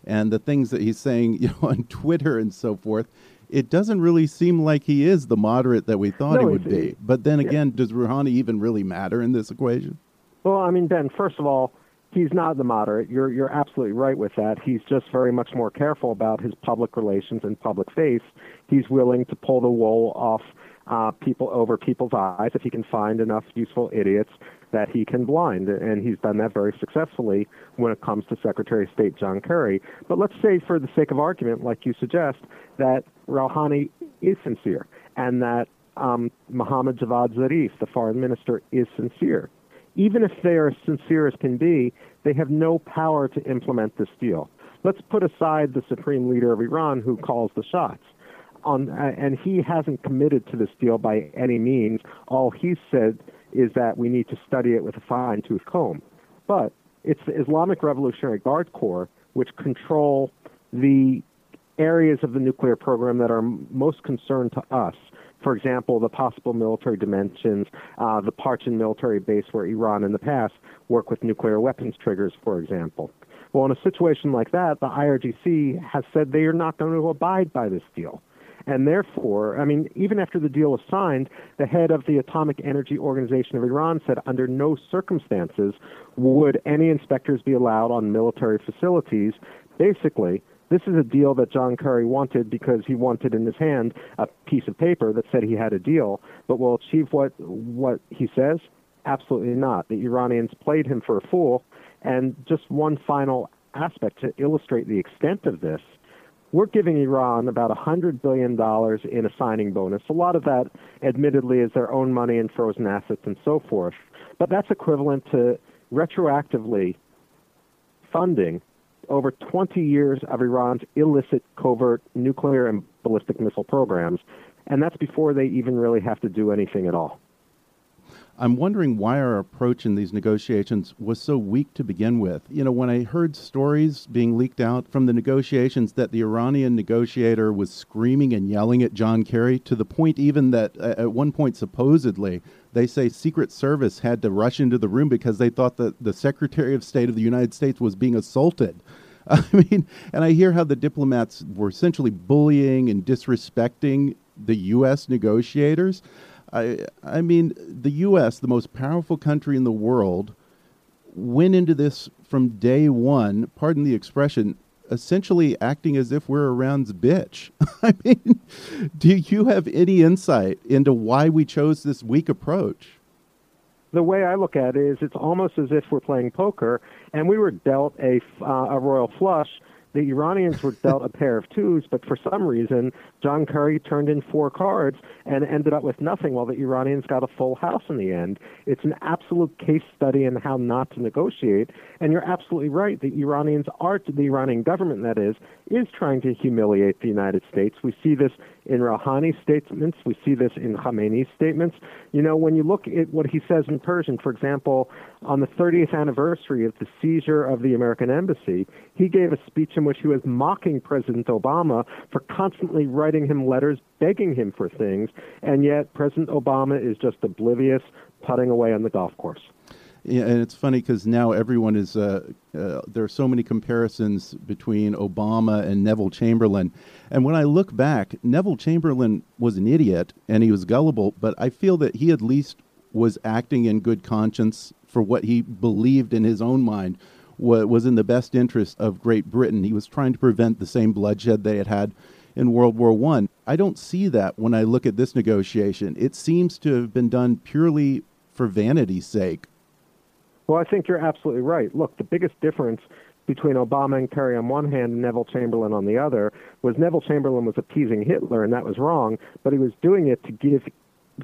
and 0.04 0.32
the 0.32 0.38
things 0.40 0.70
that 0.70 0.80
he's 0.80 0.98
saying, 0.98 1.34
you 1.40 1.48
know, 1.48 1.68
on 1.68 1.84
Twitter 1.84 2.38
and 2.38 2.52
so 2.52 2.76
forth 2.76 3.06
it 3.50 3.68
doesn't 3.68 4.00
really 4.00 4.26
seem 4.26 4.62
like 4.62 4.84
he 4.84 5.04
is 5.04 5.26
the 5.26 5.36
moderate 5.36 5.86
that 5.86 5.98
we 5.98 6.10
thought 6.10 6.34
no, 6.34 6.40
he 6.40 6.46
would 6.46 6.64
be. 6.64 6.96
But 7.00 7.24
then 7.24 7.40
again, 7.40 7.68
yeah. 7.68 7.76
does 7.76 7.92
Rouhani 7.92 8.28
even 8.28 8.60
really 8.60 8.84
matter 8.84 9.20
in 9.20 9.32
this 9.32 9.50
equation? 9.50 9.98
Well, 10.44 10.58
I 10.58 10.70
mean, 10.70 10.86
Ben, 10.86 11.10
first 11.16 11.38
of 11.38 11.46
all, 11.46 11.72
he's 12.12 12.32
not 12.32 12.56
the 12.56 12.64
moderate. 12.64 13.10
You're 13.10 13.32
you're 13.32 13.52
absolutely 13.52 13.92
right 13.92 14.16
with 14.16 14.32
that. 14.36 14.58
He's 14.64 14.80
just 14.88 15.06
very 15.12 15.32
much 15.32 15.50
more 15.54 15.70
careful 15.70 16.12
about 16.12 16.40
his 16.40 16.52
public 16.62 16.96
relations 16.96 17.40
and 17.44 17.58
public 17.60 17.90
face. 17.92 18.22
He's 18.68 18.88
willing 18.88 19.24
to 19.26 19.36
pull 19.36 19.60
the 19.60 19.70
wool 19.70 20.12
off 20.14 20.42
uh, 20.90 21.12
people 21.12 21.48
over 21.52 21.78
people's 21.78 22.12
eyes 22.12 22.50
if 22.54 22.62
he 22.62 22.70
can 22.70 22.84
find 22.90 23.20
enough 23.20 23.44
useful 23.54 23.90
idiots 23.92 24.30
that 24.72 24.88
he 24.90 25.04
can 25.04 25.24
blind, 25.24 25.68
and 25.68 26.06
he's 26.06 26.18
done 26.22 26.38
that 26.38 26.52
very 26.52 26.74
successfully 26.78 27.48
when 27.76 27.90
it 27.92 28.00
comes 28.02 28.24
to 28.28 28.36
Secretary 28.42 28.84
of 28.84 28.90
State 28.92 29.16
John 29.16 29.40
Kerry. 29.40 29.80
But 30.08 30.18
let's 30.18 30.34
say, 30.42 30.60
for 30.66 30.78
the 30.78 30.88
sake 30.94 31.10
of 31.10 31.18
argument, 31.18 31.64
like 31.64 31.86
you 31.86 31.94
suggest, 31.98 32.38
that 32.78 33.04
Rouhani 33.28 33.90
is 34.20 34.36
sincere 34.44 34.86
and 35.16 35.40
that 35.42 35.66
um, 35.96 36.30
Mohammad 36.48 36.98
Javad 36.98 37.34
Zarif, 37.34 37.70
the 37.80 37.86
foreign 37.86 38.20
minister, 38.20 38.62
is 38.72 38.86
sincere. 38.96 39.50
Even 39.96 40.22
if 40.22 40.30
they 40.42 40.50
are 40.50 40.68
as 40.68 40.76
sincere 40.86 41.26
as 41.26 41.34
can 41.40 41.56
be, 41.56 41.92
they 42.24 42.32
have 42.32 42.48
no 42.50 42.78
power 42.78 43.28
to 43.28 43.42
implement 43.50 43.96
this 43.98 44.08
deal. 44.20 44.48
Let's 44.84 45.00
put 45.10 45.22
aside 45.22 45.74
the 45.74 45.82
supreme 45.88 46.30
leader 46.30 46.52
of 46.52 46.60
Iran 46.60 47.00
who 47.00 47.16
calls 47.16 47.50
the 47.54 47.64
shots. 47.70 48.02
On, 48.64 48.90
uh, 48.90 49.12
and 49.16 49.38
he 49.38 49.62
hasn't 49.62 50.02
committed 50.02 50.46
to 50.48 50.56
this 50.56 50.68
deal 50.80 50.98
by 50.98 51.30
any 51.34 51.58
means. 51.58 52.00
All 52.28 52.50
he 52.50 52.74
said 52.90 53.18
is 53.52 53.70
that 53.74 53.96
we 53.96 54.08
need 54.08 54.28
to 54.28 54.36
study 54.46 54.74
it 54.74 54.84
with 54.84 54.96
a 54.96 55.02
fine 55.08 55.42
tooth 55.42 55.64
comb. 55.66 56.02
But 56.46 56.72
it's 57.04 57.20
the 57.26 57.40
Islamic 57.40 57.82
Revolutionary 57.82 58.38
Guard 58.38 58.72
Corps 58.72 59.08
which 59.32 59.48
control 59.56 60.30
the 60.72 61.22
areas 61.78 62.18
of 62.22 62.32
the 62.32 62.40
nuclear 62.40 62.76
program 62.76 63.18
that 63.18 63.30
are 63.30 63.42
most 63.42 64.02
concerned 64.02 64.52
to 64.52 64.62
us. 64.74 64.94
For 65.42 65.56
example, 65.56 65.98
the 65.98 66.08
possible 66.08 66.52
military 66.52 66.98
dimensions, 66.98 67.66
uh, 67.96 68.20
the 68.20 68.32
Parchin 68.32 68.76
military 68.76 69.20
base 69.20 69.44
where 69.52 69.64
Iran 69.64 70.04
in 70.04 70.12
the 70.12 70.18
past 70.18 70.52
worked 70.88 71.10
with 71.10 71.24
nuclear 71.24 71.60
weapons 71.60 71.94
triggers, 72.02 72.34
for 72.44 72.60
example. 72.60 73.10
Well, 73.52 73.64
in 73.64 73.72
a 73.72 73.82
situation 73.82 74.32
like 74.32 74.52
that, 74.52 74.80
the 74.80 74.88
IRGC 74.88 75.82
has 75.82 76.04
said 76.12 76.30
they 76.30 76.40
are 76.40 76.52
not 76.52 76.76
going 76.76 76.92
to 76.92 77.08
abide 77.08 77.52
by 77.52 77.68
this 77.68 77.82
deal. 77.96 78.22
And 78.66 78.86
therefore, 78.86 79.60
I 79.60 79.64
mean, 79.64 79.88
even 79.94 80.18
after 80.18 80.38
the 80.38 80.48
deal 80.48 80.70
was 80.70 80.80
signed, 80.90 81.28
the 81.58 81.66
head 81.66 81.90
of 81.90 82.04
the 82.06 82.18
Atomic 82.18 82.60
Energy 82.64 82.98
Organization 82.98 83.56
of 83.56 83.64
Iran 83.64 84.00
said 84.06 84.18
under 84.26 84.46
no 84.46 84.76
circumstances 84.90 85.74
would 86.16 86.60
any 86.66 86.88
inspectors 86.88 87.40
be 87.42 87.52
allowed 87.52 87.90
on 87.90 88.12
military 88.12 88.58
facilities. 88.58 89.32
Basically, 89.78 90.42
this 90.70 90.82
is 90.86 90.94
a 90.94 91.02
deal 91.02 91.34
that 91.34 91.50
John 91.50 91.76
Kerry 91.76 92.04
wanted 92.06 92.48
because 92.48 92.82
he 92.86 92.94
wanted 92.94 93.34
in 93.34 93.44
his 93.44 93.56
hand 93.56 93.92
a 94.18 94.26
piece 94.46 94.62
of 94.68 94.78
paper 94.78 95.12
that 95.12 95.24
said 95.32 95.42
he 95.42 95.54
had 95.54 95.72
a 95.72 95.78
deal, 95.78 96.20
but 96.46 96.60
will 96.60 96.76
achieve 96.76 97.08
what 97.10 97.32
what 97.40 98.00
he 98.10 98.30
says? 98.36 98.58
Absolutely 99.04 99.54
not. 99.54 99.88
The 99.88 100.04
Iranians 100.04 100.50
played 100.62 100.86
him 100.86 101.02
for 101.04 101.18
a 101.18 101.26
fool. 101.28 101.64
And 102.02 102.36
just 102.46 102.70
one 102.70 102.98
final 103.06 103.50
aspect 103.74 104.20
to 104.20 104.32
illustrate 104.38 104.88
the 104.88 104.98
extent 104.98 105.44
of 105.44 105.60
this 105.60 105.80
we're 106.52 106.66
giving 106.66 107.00
Iran 107.00 107.48
about 107.48 107.70
$100 107.70 108.22
billion 108.22 108.52
in 108.52 109.26
a 109.26 109.30
signing 109.38 109.72
bonus. 109.72 110.02
A 110.08 110.12
lot 110.12 110.34
of 110.36 110.44
that, 110.44 110.70
admittedly, 111.02 111.58
is 111.60 111.70
their 111.74 111.92
own 111.92 112.12
money 112.12 112.38
and 112.38 112.50
frozen 112.50 112.86
assets 112.86 113.22
and 113.24 113.36
so 113.44 113.62
forth. 113.68 113.94
But 114.38 114.50
that's 114.50 114.70
equivalent 114.70 115.24
to 115.30 115.58
retroactively 115.92 116.96
funding 118.12 118.60
over 119.08 119.30
20 119.30 119.80
years 119.80 120.20
of 120.28 120.40
Iran's 120.40 120.82
illicit 120.96 121.44
covert 121.56 122.02
nuclear 122.14 122.66
and 122.66 122.82
ballistic 123.02 123.40
missile 123.40 123.64
programs. 123.64 124.20
And 124.66 124.82
that's 124.82 124.96
before 124.96 125.34
they 125.34 125.46
even 125.46 125.76
really 125.76 126.00
have 126.00 126.20
to 126.20 126.28
do 126.28 126.52
anything 126.52 126.86
at 126.86 126.94
all. 126.94 127.20
I'm 128.42 128.56
wondering 128.56 128.96
why 128.96 129.20
our 129.20 129.38
approach 129.38 129.84
in 129.84 129.96
these 129.96 130.14
negotiations 130.14 130.94
was 130.98 131.20
so 131.20 131.36
weak 131.36 131.74
to 131.74 131.84
begin 131.84 132.20
with. 132.20 132.40
You 132.48 132.64
know, 132.64 132.72
when 132.72 132.88
I 132.88 133.02
heard 133.02 133.36
stories 133.36 134.06
being 134.06 134.38
leaked 134.38 134.60
out 134.60 134.88
from 134.88 135.04
the 135.04 135.12
negotiations 135.12 135.92
that 135.92 136.10
the 136.10 136.22
Iranian 136.22 136.74
negotiator 136.74 137.52
was 137.52 137.70
screaming 137.70 138.32
and 138.32 138.48
yelling 138.48 138.82
at 138.82 138.94
John 138.94 139.24
Kerry 139.24 139.58
to 139.58 139.76
the 139.76 139.84
point 139.84 140.18
even 140.18 140.52
that 140.52 140.74
uh, 140.80 140.94
at 140.96 141.12
one 141.12 141.32
point 141.32 141.54
supposedly 141.54 142.40
they 142.72 142.86
say 142.86 143.10
Secret 143.10 143.52
Service 143.52 143.98
had 143.98 144.22
to 144.22 144.30
rush 144.30 144.58
into 144.58 144.78
the 144.78 144.88
room 144.88 145.10
because 145.10 145.36
they 145.36 145.50
thought 145.50 145.76
that 145.76 146.02
the 146.02 146.14
Secretary 146.14 146.74
of 146.74 146.82
State 146.82 147.10
of 147.10 147.16
the 147.16 147.20
United 147.20 147.52
States 147.52 147.78
was 147.78 147.94
being 147.94 148.16
assaulted. 148.16 148.82
I 149.26 149.44
mean, 149.52 149.86
and 150.14 150.24
I 150.24 150.32
hear 150.32 150.52
how 150.52 150.64
the 150.64 150.76
diplomats 150.76 151.44
were 151.54 151.68
essentially 151.68 152.10
bullying 152.10 152.88
and 152.88 153.04
disrespecting 153.04 154.16
the 154.42 154.56
U.S. 154.56 155.10
negotiators. 155.10 156.02
I, 156.52 156.86
I 157.02 157.20
mean, 157.20 157.52
the 157.56 157.90
U.S., 157.90 158.38
the 158.38 158.48
most 158.48 158.72
powerful 158.72 159.16
country 159.16 159.56
in 159.56 159.64
the 159.64 159.72
world, 159.72 160.34
went 161.14 161.54
into 161.54 161.74
this 161.74 162.08
from 162.24 162.50
day 162.50 162.88
one, 162.88 163.48
pardon 163.56 163.84
the 163.84 163.94
expression, 163.94 164.56
essentially 164.90 165.60
acting 165.60 165.96
as 165.96 166.12
if 166.12 166.28
we're 166.28 166.48
Iran's 166.48 166.92
bitch. 166.92 167.50
I 167.82 167.94
mean, 168.04 168.40
do 168.96 169.16
you 169.16 169.46
have 169.46 169.68
any 169.68 170.02
insight 170.02 170.58
into 170.68 170.92
why 170.92 171.28
we 171.28 171.44
chose 171.44 171.82
this 171.82 172.02
weak 172.02 172.28
approach? 172.28 172.92
The 173.92 174.02
way 174.02 174.24
I 174.24 174.36
look 174.36 174.54
at 174.54 174.76
it 174.76 174.82
is 174.82 174.98
it's 175.00 175.16
almost 175.16 175.58
as 175.58 175.68
if 175.72 175.84
we're 175.90 176.00
playing 176.00 176.30
poker 176.30 176.80
and 177.12 177.28
we 177.28 177.38
were 177.38 177.50
dealt 177.50 177.94
a, 177.98 178.20
uh, 178.40 178.44
a 178.46 178.78
royal 178.78 179.10
flush 179.18 179.48
the 179.92 180.00
Iranians 180.00 180.62
were 180.62 180.72
dealt 180.72 181.04
a 181.04 181.08
pair 181.08 181.36
of 181.36 181.48
twos, 181.50 181.84
but 181.90 182.04
for 182.04 182.16
some 182.30 182.44
reason, 182.44 182.92
John 183.22 183.46
Kerry 183.46 183.80
turned 183.80 184.08
in 184.08 184.22
four 184.22 184.50
cards 184.50 184.98
and 185.26 185.44
ended 185.44 185.72
up 185.72 185.82
with 185.82 186.00
nothing, 186.00 186.34
while 186.34 186.46
the 186.46 186.54
Iranians 186.54 187.06
got 187.06 187.22
a 187.22 187.26
full 187.26 187.56
house 187.56 187.82
in 187.88 187.96
the 187.96 188.12
end. 188.12 188.38
It's 188.66 188.84
an 188.84 188.94
absolute 189.02 189.58
case 189.58 189.82
study 189.96 190.24
in 190.24 190.36
how 190.36 190.56
not 190.56 190.90
to 190.92 191.02
negotiate. 191.02 191.70
And 192.00 192.12
you're 192.12 192.24
absolutely 192.24 192.68
right. 192.68 193.00
The 193.00 193.12
Iranians 193.20 193.66
are, 193.80 194.00
the 194.06 194.22
Iranian 194.22 194.62
government, 194.62 195.02
that 195.02 195.18
is, 195.18 195.36
is 195.70 195.86
trying 195.96 196.20
to 196.22 196.34
humiliate 196.34 197.00
the 197.00 197.08
United 197.08 197.42
States. 197.50 197.76
We 197.82 197.94
see 198.02 198.14
this 198.14 198.32
in 198.66 198.80
Rouhani's 198.80 199.36
statements. 199.42 199.98
We 200.04 200.16
see 200.24 200.34
this 200.34 200.52
in 200.56 200.76
Khamenei's 200.76 201.28
statements. 201.36 201.76
You 202.12 202.22
know, 202.22 202.36
when 202.36 202.54
you 202.54 202.62
look 202.62 202.86
at 202.86 203.08
what 203.10 203.26
he 203.26 203.40
says 203.48 203.64
in 203.68 203.78
Persian, 203.80 204.18
for 204.22 204.30
example, 204.30 204.90
on 205.22 205.40
the 205.40 205.46
30th 205.46 205.94
anniversary 205.94 206.64
of 206.66 206.72
the 206.78 206.86
seizure 207.00 207.44
of 207.44 207.62
the 207.62 207.74
American 207.74 208.10
embassy, 208.10 208.66
he 208.94 209.08
gave 209.08 209.32
a 209.32 209.38
speech 209.46 209.72
in 209.76 209.84
which 209.84 209.98
he 210.02 210.08
was 210.08 210.20
mocking 210.24 210.80
President 210.80 211.26
Obama 211.26 211.84
for 212.12 212.20
constantly 212.20 212.86
writing 212.86 213.26
him 213.26 213.46
letters 213.46 213.78
begging 213.98 214.34
him 214.34 214.52
for 214.56 214.68
things, 214.68 215.10
and 215.42 215.64
yet 215.64 215.92
President 215.94 216.28
Obama 216.28 216.80
is 216.80 216.96
just 216.98 217.18
oblivious, 217.22 217.82
putting 218.26 218.50
away 218.50 218.72
on 218.72 218.82
the 218.82 218.90
golf 218.90 219.16
course. 219.16 219.40
And 220.04 220.40
it's 220.40 220.54
funny 220.54 220.80
because 220.80 221.06
now 221.06 221.32
everyone 221.32 221.76
is. 221.76 221.96
Uh, 221.96 222.32
uh, 222.56 222.80
there 222.88 223.04
are 223.04 223.08
so 223.08 223.28
many 223.28 223.42
comparisons 223.42 224.34
between 224.34 224.94
Obama 224.94 225.62
and 225.62 225.84
Neville 225.84 226.10
Chamberlain, 226.10 226.72
and 227.10 227.24
when 227.24 227.34
I 227.34 227.44
look 227.44 227.76
back, 227.76 228.14
Neville 228.22 228.56
Chamberlain 228.56 229.22
was 229.38 229.56
an 229.56 229.66
idiot 229.66 230.12
and 230.26 230.42
he 230.42 230.50
was 230.50 230.64
gullible, 230.64 231.14
but 231.20 231.34
I 231.38 231.50
feel 231.50 231.76
that 231.78 231.96
he 231.96 232.10
at 232.10 232.22
least 232.22 232.56
was 232.92 233.18
acting 233.24 233.66
in 233.66 233.80
good 233.80 234.02
conscience 234.02 234.72
for 234.86 235.02
what 235.02 235.24
he 235.24 235.42
believed 235.42 236.12
in 236.12 236.24
his 236.24 236.42
own 236.42 236.62
mind 236.62 236.98
was 237.38 237.86
in 237.86 237.94
the 237.94 238.04
best 238.04 238.34
interest 238.34 238.78
of 238.78 239.00
Great 239.00 239.30
Britain. 239.30 239.64
He 239.64 239.72
was 239.72 239.86
trying 239.86 240.12
to 240.12 240.18
prevent 240.18 240.58
the 240.58 240.66
same 240.66 240.92
bloodshed 240.92 241.42
they 241.42 241.56
had 241.56 241.68
had 241.68 241.94
in 242.36 242.52
World 242.52 242.76
War 242.76 242.92
One. 242.92 243.28
I. 243.46 243.52
I 243.52 243.56
don't 243.56 243.78
see 243.78 244.06
that 244.08 244.38
when 244.38 244.54
I 244.54 244.62
look 244.62 244.86
at 244.86 244.96
this 244.96 245.14
negotiation. 245.14 245.96
It 245.98 246.14
seems 246.14 246.56
to 246.58 246.74
have 246.74 246.94
been 246.94 247.08
done 247.08 247.38
purely 247.38 248.04
for 248.32 248.46
vanity's 248.46 249.06
sake. 249.06 249.46
Well, 250.50 250.58
I 250.58 250.64
think 250.68 250.88
you're 250.88 250.98
absolutely 250.98 251.42
right. 251.42 251.72
Look, 251.76 251.96
the 251.96 252.02
biggest 252.02 252.34
difference 252.40 252.80
between 253.28 253.54
Obama 253.54 253.98
and 253.98 254.10
Kerry 254.10 254.36
on 254.36 254.48
one 254.48 254.68
hand 254.68 254.92
and 254.92 255.00
Neville 255.00 255.24
Chamberlain 255.26 255.72
on 255.72 255.86
the 255.86 255.96
other 255.96 256.32
was 256.62 256.74
Neville 256.76 257.02
Chamberlain 257.02 257.44
was 257.44 257.54
appeasing 257.56 258.04
Hitler, 258.04 258.42
and 258.42 258.52
that 258.52 258.64
was 258.64 258.76
wrong, 258.76 259.16
but 259.44 259.52
he 259.52 259.60
was 259.60 259.70
doing 259.80 260.08
it 260.08 260.20
to 260.24 260.32
give 260.32 260.62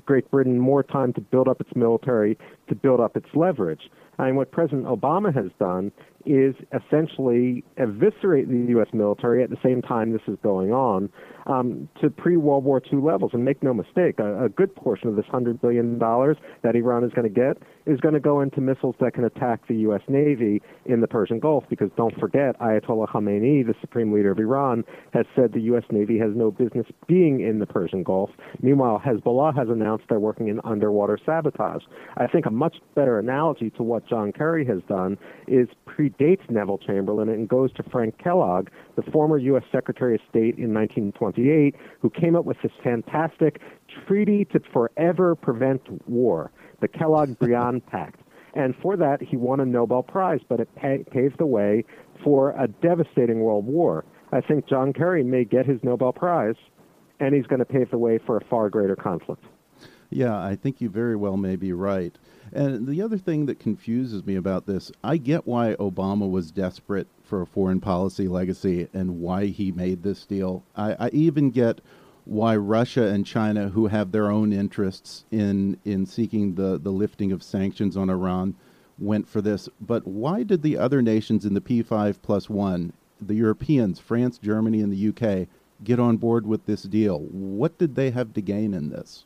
Great 0.04 0.30
Britain 0.30 0.61
more 0.61 0.85
time 0.85 1.12
to 1.14 1.21
build 1.21 1.49
up 1.49 1.61
its 1.61 1.75
military, 1.75 2.38
to 2.68 2.76
build 2.76 3.00
up 3.00 3.16
its 3.16 3.26
leverage. 3.35 3.90
And 4.16 4.37
what 4.37 4.52
President 4.52 4.85
Obama 4.85 5.35
has 5.35 5.50
done 5.59 5.90
is 6.26 6.54
essentially 6.75 7.64
eviscerate 7.76 8.49
the 8.49 8.66
U.S. 8.71 8.88
military 8.92 9.42
at 9.42 9.50
the 9.50 9.56
same 9.62 9.83
time 9.83 10.12
this 10.12 10.23
is 10.26 10.37
going 10.42 10.73
on 10.73 11.09
um, 11.47 11.88
to 12.00 12.11
pre 12.11 12.37
World 12.37 12.64
War 12.64 12.83
II 12.92 13.00
levels. 13.00 13.30
And 13.33 13.45
make 13.45 13.62
no 13.62 13.73
mistake, 13.73 14.18
a, 14.18 14.45
a 14.45 14.49
good 14.49 14.75
portion 14.75 15.09
of 15.09 15.16
this 15.16 15.25
$100 15.26 15.61
billion 15.61 15.99
that 15.99 16.75
Iran 16.75 17.04
is 17.04 17.12
going 17.12 17.33
to 17.33 17.35
get 17.35 17.56
is 17.87 18.00
going 18.00 18.14
to 18.14 18.21
go 18.21 18.40
into 18.40 18.61
missiles 18.61 18.97
that 19.00 19.14
can 19.14 19.25
attack 19.25 19.66
the 19.68 19.76
U.S. 19.76 20.02
Navy 20.09 20.61
in 20.85 21.00
the 21.00 21.06
Persian 21.06 21.38
Gulf. 21.38 21.64
Because 21.71 21.90
don't 21.97 22.18
forget, 22.18 22.59
Ayatollah 22.61 23.09
Khamenei, 23.09 23.64
the 23.66 23.75
supreme 23.80 24.12
leader 24.12 24.33
of 24.33 24.38
Iran, 24.38 24.85
has 25.12 25.25
said 25.37 25.52
the 25.52 25.61
U.S. 25.62 25.85
Navy 25.90 26.18
has 26.18 26.30
no 26.35 26.50
business 26.50 26.87
being 27.06 27.40
in 27.40 27.61
the 27.61 27.66
Persian 27.66 28.02
Gulf. 28.02 28.30
Meanwhile, 28.61 29.02
Hezbollah 29.06 29.56
has 29.56 29.68
announced 29.68 30.04
they're 30.09 30.18
working 30.18 30.49
in 30.49 30.61
underwater 30.64 31.18
sabotage. 31.25 31.83
I 32.16 32.26
think 32.26 32.47
a 32.47 32.50
much 32.50 32.76
better 32.95 33.18
analogy 33.18 33.71
to 33.71 33.83
what 33.83 34.06
John 34.09 34.33
Kerry 34.33 34.66
has 34.66 34.80
done 34.88 35.16
is 35.47 35.68
predates 36.17 36.49
Neville 36.51 36.79
Chamberlain 36.79 37.29
and 37.29 37.49
goes 37.49 37.73
to 37.75 37.83
Frank 37.91 38.19
Kellogg, 38.19 38.69
the 38.97 39.03
former 39.11 39.39
U.S. 39.39 39.65
Secretary 39.73 40.15
of 40.15 40.21
State 40.29 40.59
in 40.59 40.73
1928, 40.75 41.75
who 42.01 42.11
came 42.11 42.37
up 42.37 42.45
with 42.45 42.57
this 42.63 42.73
fantastic 42.83 43.61
treaty 44.07 44.45
to 44.47 44.61
forever 44.73 45.35
prevent 45.35 45.83
war, 46.09 46.51
the 46.81 46.89
Kellogg-Briand 46.89 47.87
Pact. 47.91 48.21
And 48.55 48.75
for 48.81 48.97
that, 48.97 49.21
he 49.21 49.37
won 49.37 49.61
a 49.61 49.67
Nobel 49.67 50.03
Prize, 50.03 50.41
but 50.49 50.61
it 50.61 50.69
paved 50.77 51.39
the 51.39 51.47
way 51.47 51.85
for 52.25 52.53
a 52.53 52.67
devastating 52.67 53.41
world 53.41 53.67
war. 53.67 54.05
I 54.33 54.41
think 54.41 54.67
John 54.67 54.93
Kerry 54.93 55.23
may 55.23 55.45
get 55.45 55.67
his 55.67 55.79
Nobel 55.83 56.13
Prize, 56.13 56.57
and 57.21 57.35
he's 57.35 57.47
going 57.47 57.59
to 57.59 57.67
pave 57.67 57.91
the 57.91 57.99
way 57.99 58.19
for 58.19 58.39
a 58.39 58.45
far 58.47 58.71
greater 58.71 58.97
conflict. 58.97 59.45
Yeah, 60.09 60.39
I 60.39 60.57
think 60.57 60.81
you 60.81 60.89
very 60.89 61.17
well 61.17 61.37
may 61.37 61.57
be 61.57 61.73
right. 61.73 62.17
And 62.53 62.87
the 62.87 63.03
other 63.03 63.19
thing 63.19 63.47
that 63.47 63.59
confuses 63.59 64.25
me 64.25 64.37
about 64.37 64.67
this, 64.67 64.93
I 65.03 65.17
get 65.17 65.47
why 65.47 65.75
Obama 65.81 66.31
was 66.31 66.50
desperate 66.50 67.09
for 67.23 67.43
a 67.43 67.47
foreign 67.47 67.81
policy 67.81 68.29
legacy 68.29 68.88
and 68.95 69.21
why 69.21 69.47
he 69.47 69.73
made 69.73 70.03
this 70.03 70.25
deal. 70.25 70.62
I, 70.76 71.07
I 71.07 71.09
even 71.11 71.50
get 71.50 71.81
why 72.25 72.57
Russia 72.57 73.07
and 73.07 73.26
China, 73.26 73.69
who 73.69 73.87
have 73.87 74.11
their 74.11 74.31
own 74.31 74.53
interests 74.53 75.25
in 75.31 75.79
in 75.85 76.07
seeking 76.07 76.55
the, 76.55 76.79
the 76.79 76.91
lifting 76.91 77.31
of 77.33 77.43
sanctions 77.43 77.97
on 77.97 78.11
Iran, 78.11 78.55
went 78.99 79.29
for 79.29 79.41
this. 79.41 79.69
But 79.81 80.07
why 80.07 80.43
did 80.43 80.62
the 80.62 80.79
other 80.79 81.03
nations 81.03 81.45
in 81.45 81.55
the 81.55 81.61
P5 81.61 82.17
plus 82.23 82.49
one, 82.49 82.93
the 83.21 83.35
Europeans, 83.35 84.00
France, 84.00 84.38
Germany, 84.38 84.81
and 84.81 84.93
the 84.93 85.09
UK, 85.09 85.49
get 85.85 86.00
on 86.00 86.17
board 86.17 86.47
with 86.47 86.67
this 86.67 86.83
deal? 86.83 87.21
What 87.21 87.79
did 87.79 87.95
they 87.95 88.11
have 88.11 88.33
to 88.35 88.41
gain 88.41 88.73
in 88.75 88.88
this? 88.88 89.25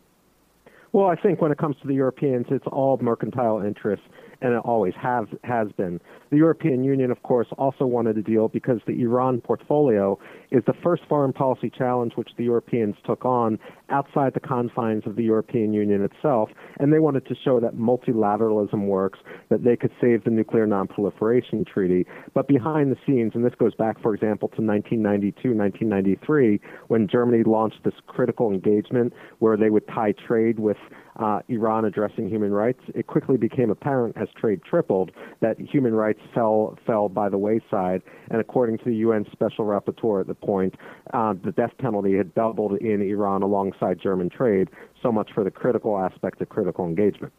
Well, 0.93 1.07
I 1.07 1.17
think 1.17 1.41
when 1.41 1.53
it 1.53 1.59
comes 1.59 1.77
to 1.83 1.89
the 1.89 1.95
Europeans, 1.95 2.47
it's 2.51 2.67
all 2.67 2.99
mercantile 3.01 3.63
interests. 3.63 4.05
And 4.41 4.55
it 4.55 4.63
always 4.65 4.95
has 5.01 5.27
has 5.45 5.69
been. 5.73 6.01
The 6.31 6.37
European 6.37 6.85
Union, 6.85 7.11
of 7.11 7.23
course, 7.23 7.49
also 7.59 7.87
wanted 7.87 8.17
a 8.17 8.23
deal 8.23 8.49
because 8.49 8.81
the 8.87 9.01
Iran 9.03 9.41
portfolio 9.41 10.19
is 10.51 10.63
the 10.67 10.75
first 10.83 11.03
foreign 11.09 11.33
policy 11.33 11.71
challenge 11.71 12.13
which 12.15 12.31
the 12.37 12.45
Europeans 12.45 12.95
took 13.05 13.25
on 13.25 13.59
outside 13.89 14.35
the 14.35 14.41
confines 14.41 15.07
of 15.07 15.17
the 15.17 15.25
European 15.25 15.73
Union 15.73 16.05
itself, 16.05 16.51
and 16.79 16.93
they 16.93 16.99
wanted 16.99 17.27
to 17.27 17.35
show 17.45 17.61
that 17.61 17.75
multilateralism 17.75 18.87
works, 18.87 19.19
that 19.49 19.65
they 19.65 19.77
could 19.77 19.91
save 20.01 20.25
the 20.25 20.31
Nuclear 20.31 20.67
Nonproliferation 20.67 21.67
Treaty. 21.67 22.07
But 22.35 22.49
behind 22.49 22.93
the 22.93 22.97
scenes, 23.07 23.33
and 23.35 23.45
this 23.45 23.55
goes 23.59 23.75
back, 23.75 24.01
for 24.01 24.15
example, 24.15 24.49
to 24.49 24.63
1992, 24.63 25.55
1993, 25.55 26.61
when 26.89 27.09
Germany 27.09 27.43
launched 27.45 27.83
this 27.85 27.95
critical 28.07 28.53
engagement 28.53 29.13
where 29.39 29.57
they 29.57 29.71
would 29.71 29.87
tie 29.89 30.13
trade 30.13 30.59
with 30.59 30.77
uh, 31.21 31.41
Iran 31.49 31.85
addressing 31.85 32.29
human 32.29 32.51
rights, 32.51 32.81
it 32.95 33.07
quickly 33.07 33.37
became 33.37 33.71
apparent 33.71 34.17
as 34.17 34.29
trade 34.37 34.63
tripled 34.65 35.13
that 35.41 35.61
human 35.61 35.95
rights 35.95 36.21
fell 36.35 36.79
fell 36.87 37.09
by 37.09 37.29
the 37.29 37.39
wayside. 37.39 38.03
And 38.31 38.41
according 38.41 38.79
to 38.79 38.85
the 38.85 38.97
UN 38.97 39.27
Special 39.31 39.67
Rapporteur 39.67 40.21
at 40.21 40.27
the 40.27 40.35
point, 40.35 40.77
uh, 41.13 41.35
the 41.45 41.53
death 41.53 41.73
penalty 41.79 42.17
had 42.17 42.35
doubled 42.35 42.79
in 42.79 43.03
Iran 43.03 43.43
alongside 43.43 44.01
German 44.01 44.31
trade. 44.31 44.69
So 45.03 45.13
much 45.13 45.31
for 45.35 45.45
the 45.45 45.51
critical 45.51 45.99
aspect 45.99 46.41
of 46.41 46.49
critical 46.49 46.87
engagement. 46.87 47.33